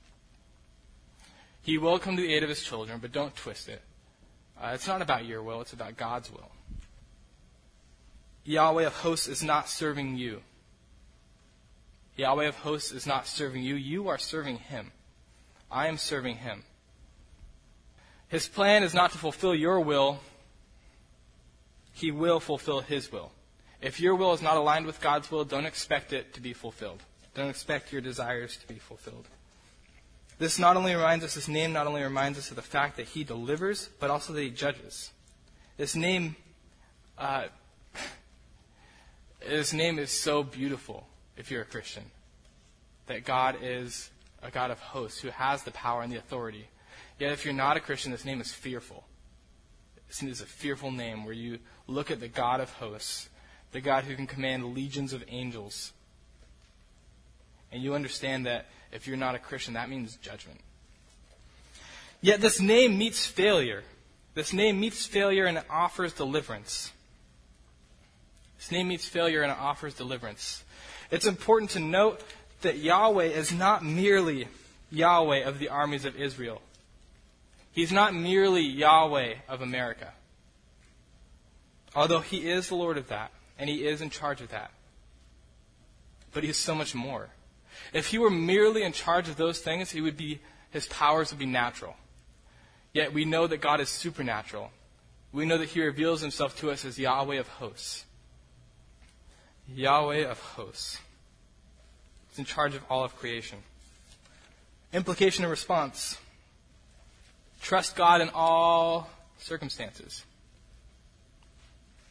He 1.69 1.77
will 1.77 1.99
come 1.99 2.17
to 2.17 2.23
the 2.23 2.33
aid 2.33 2.43
of 2.43 2.49
his 2.49 2.63
children, 2.63 2.99
but 2.99 3.13
don't 3.13 3.37
twist 3.37 3.69
it. 3.69 3.83
Uh, 4.59 4.71
it's 4.73 4.89
not 4.89 5.03
about 5.03 5.27
your 5.27 5.43
will, 5.43 5.61
it's 5.61 5.75
about 5.75 5.99
God's 5.99 6.33
will. 6.33 6.51
Yahweh 8.45 8.87
of 8.87 8.95
hosts 8.95 9.29
is 9.29 9.43
not 9.43 9.69
serving 9.69 10.17
you. 10.17 10.41
Yahweh 12.17 12.47
of 12.47 12.55
hosts 12.55 12.91
is 12.91 13.07
not 13.07 13.27
serving 13.27 13.65
you. 13.65 13.75
You 13.75 14.09
are 14.09 14.17
serving 14.17 14.57
him. 14.57 14.93
I 15.71 15.89
am 15.89 15.99
serving 15.99 16.37
him. 16.37 16.65
His 18.29 18.49
plan 18.49 18.83
is 18.83 18.95
not 18.95 19.13
to 19.13 19.19
fulfill 19.19 19.55
your 19.55 19.79
will. 19.79 20.21
He 21.93 22.11
will 22.11 22.41
fulfill 22.41 22.81
his 22.81 23.13
will. 23.13 23.31
If 23.83 24.01
your 24.01 24.15
will 24.15 24.33
is 24.33 24.41
not 24.41 24.57
aligned 24.57 24.87
with 24.87 25.03
God's 25.03 25.31
will, 25.31 25.45
don't 25.45 25.67
expect 25.67 26.15
it 26.15 26.33
to 26.33 26.41
be 26.41 26.55
fulfilled. 26.55 27.03
Don't 27.35 27.51
expect 27.51 27.93
your 27.93 28.01
desires 28.01 28.57
to 28.57 28.67
be 28.67 28.79
fulfilled. 28.79 29.29
This 30.39 30.59
not 30.59 30.77
only 30.77 30.95
reminds 30.95 31.25
us, 31.25 31.35
this 31.35 31.49
name 31.49 31.73
not 31.73 31.89
only 31.89 32.03
reminds 32.03 32.39
us 32.39 32.51
of 32.51 32.57
the 32.57 32.63
fact 32.63 32.97
that 32.97 33.09
he 33.09 33.25
delivers, 33.25 33.91
but 33.99 34.09
also 34.09 34.33
that 34.33 34.41
he 34.41 34.51
judges. 34.51 35.11
This 35.77 35.97
name, 35.97 36.37
uh, 37.17 37.47
this 39.47 39.73
name 39.73 39.99
is 39.99 40.13
so 40.13 40.45
beautiful 40.45 41.09
if 41.37 41.51
you're 41.51 41.63
a 41.63 41.67
Christian. 41.67 42.05
That 43.07 43.25
God 43.25 43.57
is 43.63 44.11
a 44.43 44.51
God 44.51 44.71
of 44.71 44.79
hosts 44.79 45.21
who 45.21 45.31
has 45.31 45.65
the 45.65 45.73
power 45.73 46.03
and 46.03 46.13
the 46.13 46.19
authority. 46.19 46.69
Yet 47.19 47.33
if 47.33 47.45
you're 47.45 47.55
not 47.55 47.77
a 47.77 47.81
Christian, 47.81 48.13
this 48.13 48.25
name 48.25 48.41
is 48.41 48.53
fearful. 48.53 49.05
This 50.07 50.23
is 50.23 50.41
a 50.41 50.47
fearful 50.47 50.93
name 50.93 51.25
where 51.25 51.35
you 51.35 51.59
look 51.89 52.13
at 52.13 52.21
the 52.21 52.29
God 52.29 52.61
of 52.61 52.71
hosts, 52.75 53.29
the 53.73 53.81
God 53.81 54.05
who 54.05 54.15
can 54.15 54.29
command 54.29 54.75
legions 54.75 55.13
of 55.13 55.25
angels. 55.29 55.93
And 57.73 57.83
you 57.83 57.95
understand 57.95 58.47
that 58.47 58.67
if 58.93 59.07
you're 59.07 59.17
not 59.17 59.35
a 59.35 59.39
Christian, 59.39 59.75
that 59.75 59.89
means 59.89 60.17
judgment. 60.17 60.61
Yet 62.21 62.41
this 62.41 62.61
name 62.61 62.99
meets 62.99 63.27
failure. 63.27 63.85
This 64.35 64.53
name 64.53 64.81
meets 64.81 65.07
failure 65.07 65.47
and 65.47 65.63
offers 65.71 66.13
deliverance. 66.13 66.93
This 68.59 68.71
name 68.71 68.89
meets 68.89 69.07
failure 69.07 69.43
and 69.43 69.53
offers 69.53 69.95
deliverance. 69.95 70.65
It's 71.11 71.27
important 71.27 71.71
to 71.73 71.81
note 71.81 72.23
that 72.63 72.79
Yahweh 72.79 73.27
is 73.27 73.53
not 73.53 73.85
merely 73.85 74.49
Yahweh 74.91 75.45
of 75.45 75.59
the 75.59 75.69
armies 75.69 76.05
of 76.05 76.17
Israel. 76.17 76.61
He's 77.73 77.93
not 77.93 78.15
merely 78.15 78.63
Yahweh 78.63 79.35
of 79.49 79.63
America. 79.63 80.13
Although 81.95 82.21
he 82.21 82.49
is 82.49 82.69
the 82.69 82.75
Lord 82.75 82.99
of 82.99 83.09
that, 83.09 83.31
and 83.59 83.69
He 83.69 83.87
is 83.87 84.01
in 84.01 84.11
charge 84.11 84.41
of 84.41 84.51
that. 84.51 84.71
But 86.33 86.45
He 86.45 86.51
is 86.51 86.57
so 86.57 86.75
much 86.75 86.95
more. 86.95 87.29
If 87.93 88.07
He 88.07 88.19
were 88.19 88.31
merely 88.31 88.83
in 88.83 88.93
charge 88.93 89.29
of 89.29 89.37
those 89.37 89.59
things, 89.59 89.91
He 89.91 90.01
would 90.01 90.17
be, 90.17 90.41
His 90.71 90.87
powers 90.87 91.31
would 91.31 91.39
be 91.39 91.47
natural. 91.47 91.97
Yet 92.93 93.13
we 93.13 93.25
know 93.25 93.47
that 93.47 93.61
God 93.61 93.81
is 93.81 93.89
supernatural. 93.89 94.71
We 95.33 95.45
know 95.45 95.59
that 95.59 95.69
He 95.69 95.83
reveals 95.83 96.21
Himself 96.21 96.59
to 96.61 96.71
us 96.71 96.85
as 96.85 96.99
Yahweh 96.99 97.37
of 97.37 97.49
hosts. 97.49 98.05
Yahweh 99.69 100.25
of 100.25 100.41
hosts. 100.41 100.99
He's 102.31 102.39
in 102.39 102.45
charge 102.45 102.75
of 102.75 102.83
all 102.89 103.05
of 103.05 103.17
creation. 103.17 103.59
Implication 104.93 105.45
and 105.45 105.51
response. 105.51 106.19
Trust 107.61 107.97
God 107.97 108.21
in 108.21 108.31
all 108.35 109.11
circumstances. 109.39 110.25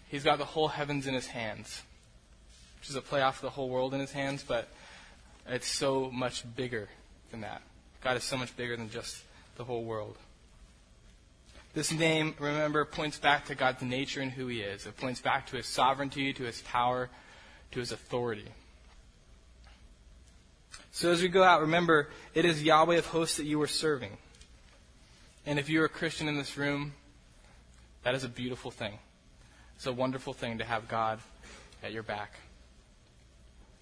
He's 0.10 0.24
got 0.24 0.38
the 0.38 0.46
whole 0.46 0.68
heavens 0.68 1.08
in 1.08 1.14
his 1.14 1.28
hands, 1.28 1.82
which 2.80 2.90
is 2.90 2.96
a 2.96 3.02
play 3.02 3.22
off 3.22 3.38
of 3.38 3.42
the 3.42 3.50
whole 3.50 3.70
world 3.70 3.94
in 3.94 4.00
his 4.00 4.12
hands, 4.12 4.44
but 4.48 4.70
it's 5.48 5.68
so 5.68 6.12
much 6.12 6.44
bigger 6.56 6.90
than 7.32 7.42
that. 7.42 7.62
God 8.04 8.18
is 8.18 8.24
so 8.24 8.38
much 8.38 8.56
bigger 8.56 8.78
than 8.78 8.90
just 8.90 9.22
the 9.56 9.64
whole 9.64 9.84
world. 9.84 10.18
This 11.74 11.92
name, 11.92 12.34
remember, 12.40 12.86
points 12.86 13.20
back 13.20 13.46
to 13.46 13.56
God's 13.56 13.82
nature 13.82 14.22
and 14.22 14.32
who 14.32 14.48
He 14.48 14.62
is. 14.62 14.86
It 14.86 14.98
points 14.98 15.22
back 15.22 15.48
to 15.48 15.58
His 15.58 15.68
sovereignty, 15.68 16.34
to 16.34 16.44
His 16.44 16.62
power, 16.62 17.10
to 17.72 17.80
His 17.80 17.92
authority. 17.92 18.48
So 20.92 21.12
as 21.12 21.22
we 21.22 21.28
go 21.28 21.44
out, 21.44 21.62
remember, 21.62 22.10
it 22.34 22.46
is 22.46 22.64
Yahweh 22.64 22.98
of 22.98 23.06
hosts 23.06 23.38
that 23.38 23.46
you 23.46 23.62
are 23.62 23.68
serving. 23.68 24.18
And 25.46 25.60
if 25.60 25.70
you're 25.70 25.86
a 25.86 25.90
Christian 25.90 26.28
in 26.28 26.36
this 26.36 26.58
room, 26.58 26.94
that 28.04 28.16
is 28.16 28.24
a 28.24 28.30
beautiful 28.30 28.72
thing. 28.72 28.98
It's 29.76 29.86
a 29.86 29.94
wonderful 29.94 30.34
thing 30.34 30.58
to 30.58 30.64
have 30.64 30.88
God 30.88 31.20
at 31.84 31.92
your 31.92 32.04
back, 32.04 32.34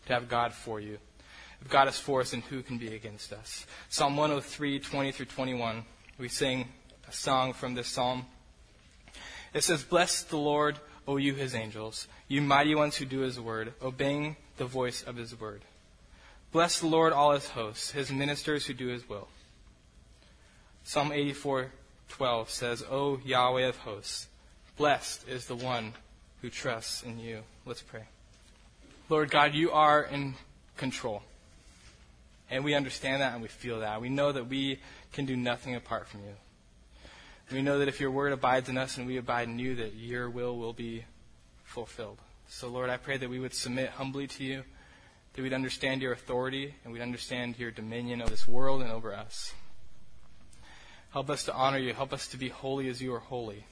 to 0.07 0.13
have 0.13 0.27
God 0.27 0.53
for 0.53 0.81
you. 0.81 0.97
If 1.61 1.69
God 1.69 1.87
is 1.87 1.99
for 1.99 2.21
us, 2.21 2.31
then 2.31 2.41
who 2.41 2.61
can 2.61 2.77
be 2.77 2.95
against 2.95 3.33
us? 3.33 3.65
Psalm 3.89 4.17
103, 4.17 4.79
20 4.79 5.11
through 5.11 5.25
21, 5.25 5.83
we 6.17 6.27
sing 6.27 6.67
a 7.07 7.11
song 7.11 7.53
from 7.53 7.73
this 7.73 7.87
psalm. 7.87 8.25
It 9.53 9.63
says, 9.63 9.83
Bless 9.83 10.23
the 10.23 10.37
Lord, 10.37 10.79
O 11.07 11.17
you 11.17 11.33
his 11.33 11.55
angels, 11.55 12.07
you 12.27 12.41
mighty 12.41 12.75
ones 12.75 12.95
who 12.97 13.05
do 13.05 13.19
his 13.19 13.39
word, 13.39 13.73
obeying 13.81 14.35
the 14.57 14.65
voice 14.65 15.03
of 15.03 15.15
his 15.15 15.39
word. 15.39 15.61
Bless 16.51 16.79
the 16.79 16.87
Lord, 16.87 17.13
all 17.13 17.33
his 17.33 17.49
hosts, 17.49 17.91
his 17.91 18.11
ministers 18.11 18.65
who 18.65 18.73
do 18.73 18.87
his 18.87 19.07
will. 19.07 19.27
Psalm 20.83 21.11
84:12 21.11 22.49
says, 22.49 22.83
"O 22.89 23.17
Yahweh 23.25 23.67
of 23.67 23.77
hosts, 23.77 24.27
blessed 24.77 25.27
is 25.27 25.47
the 25.47 25.55
one 25.55 25.93
who 26.41 26.49
trusts 26.49 27.03
in 27.03 27.19
you." 27.19 27.43
Let's 27.65 27.81
pray. 27.81 28.05
Lord 29.09 29.29
God, 29.31 29.53
you 29.53 29.71
are 29.71 30.03
in 30.03 30.35
control. 30.77 31.23
And 32.49 32.63
we 32.63 32.73
understand 32.73 33.21
that 33.21 33.33
and 33.33 33.41
we 33.41 33.47
feel 33.47 33.79
that. 33.79 34.01
We 34.01 34.09
know 34.09 34.31
that 34.31 34.47
we 34.47 34.79
can 35.13 35.25
do 35.25 35.35
nothing 35.35 35.75
apart 35.75 36.07
from 36.07 36.21
you. 36.21 36.35
We 37.51 37.61
know 37.61 37.79
that 37.79 37.87
if 37.87 37.99
your 37.99 38.11
word 38.11 38.33
abides 38.33 38.69
in 38.69 38.77
us 38.77 38.97
and 38.97 39.05
we 39.05 39.17
abide 39.17 39.47
in 39.47 39.59
you, 39.59 39.75
that 39.75 39.93
your 39.95 40.29
will 40.29 40.57
will 40.57 40.73
be 40.73 41.05
fulfilled. 41.63 42.17
So, 42.47 42.67
Lord, 42.67 42.89
I 42.89 42.97
pray 42.97 43.17
that 43.17 43.29
we 43.29 43.39
would 43.39 43.53
submit 43.53 43.89
humbly 43.89 44.27
to 44.27 44.43
you, 44.43 44.63
that 45.33 45.41
we'd 45.41 45.53
understand 45.53 46.01
your 46.01 46.13
authority, 46.13 46.75
and 46.83 46.93
we'd 46.93 47.01
understand 47.01 47.57
your 47.59 47.71
dominion 47.71 48.21
over 48.21 48.31
this 48.31 48.47
world 48.47 48.81
and 48.81 48.91
over 48.91 49.13
us. 49.13 49.53
Help 51.11 51.29
us 51.29 51.45
to 51.45 51.53
honor 51.53 51.77
you. 51.77 51.93
Help 51.93 52.13
us 52.13 52.27
to 52.27 52.37
be 52.37 52.49
holy 52.49 52.89
as 52.89 53.01
you 53.01 53.13
are 53.13 53.19
holy. 53.19 53.65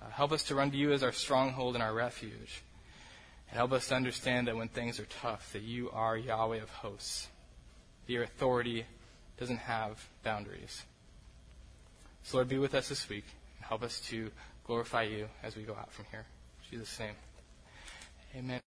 Uh, 0.00 0.08
help 0.10 0.32
us 0.32 0.44
to 0.44 0.54
run 0.54 0.70
to 0.70 0.76
you 0.76 0.92
as 0.92 1.02
our 1.02 1.12
stronghold 1.12 1.74
and 1.74 1.82
our 1.82 1.92
refuge. 1.92 2.62
And 3.48 3.58
help 3.58 3.72
us 3.72 3.88
to 3.88 3.94
understand 3.94 4.48
that 4.48 4.56
when 4.56 4.68
things 4.68 4.98
are 4.98 5.06
tough, 5.20 5.52
that 5.52 5.62
you 5.62 5.90
are 5.90 6.16
Yahweh 6.16 6.62
of 6.62 6.70
hosts. 6.70 7.28
Your 8.06 8.22
authority 8.24 8.84
doesn't 9.38 9.58
have 9.58 10.04
boundaries. 10.22 10.82
So, 12.24 12.38
Lord, 12.38 12.48
be 12.48 12.58
with 12.58 12.74
us 12.74 12.88
this 12.88 13.08
week 13.08 13.24
and 13.58 13.66
help 13.66 13.82
us 13.82 14.00
to 14.08 14.30
glorify 14.64 15.02
you 15.02 15.28
as 15.42 15.56
we 15.56 15.62
go 15.62 15.74
out 15.74 15.92
from 15.92 16.06
here. 16.10 16.24
In 16.64 16.78
Jesus' 16.78 16.98
name. 16.98 17.14
Amen. 18.36 18.62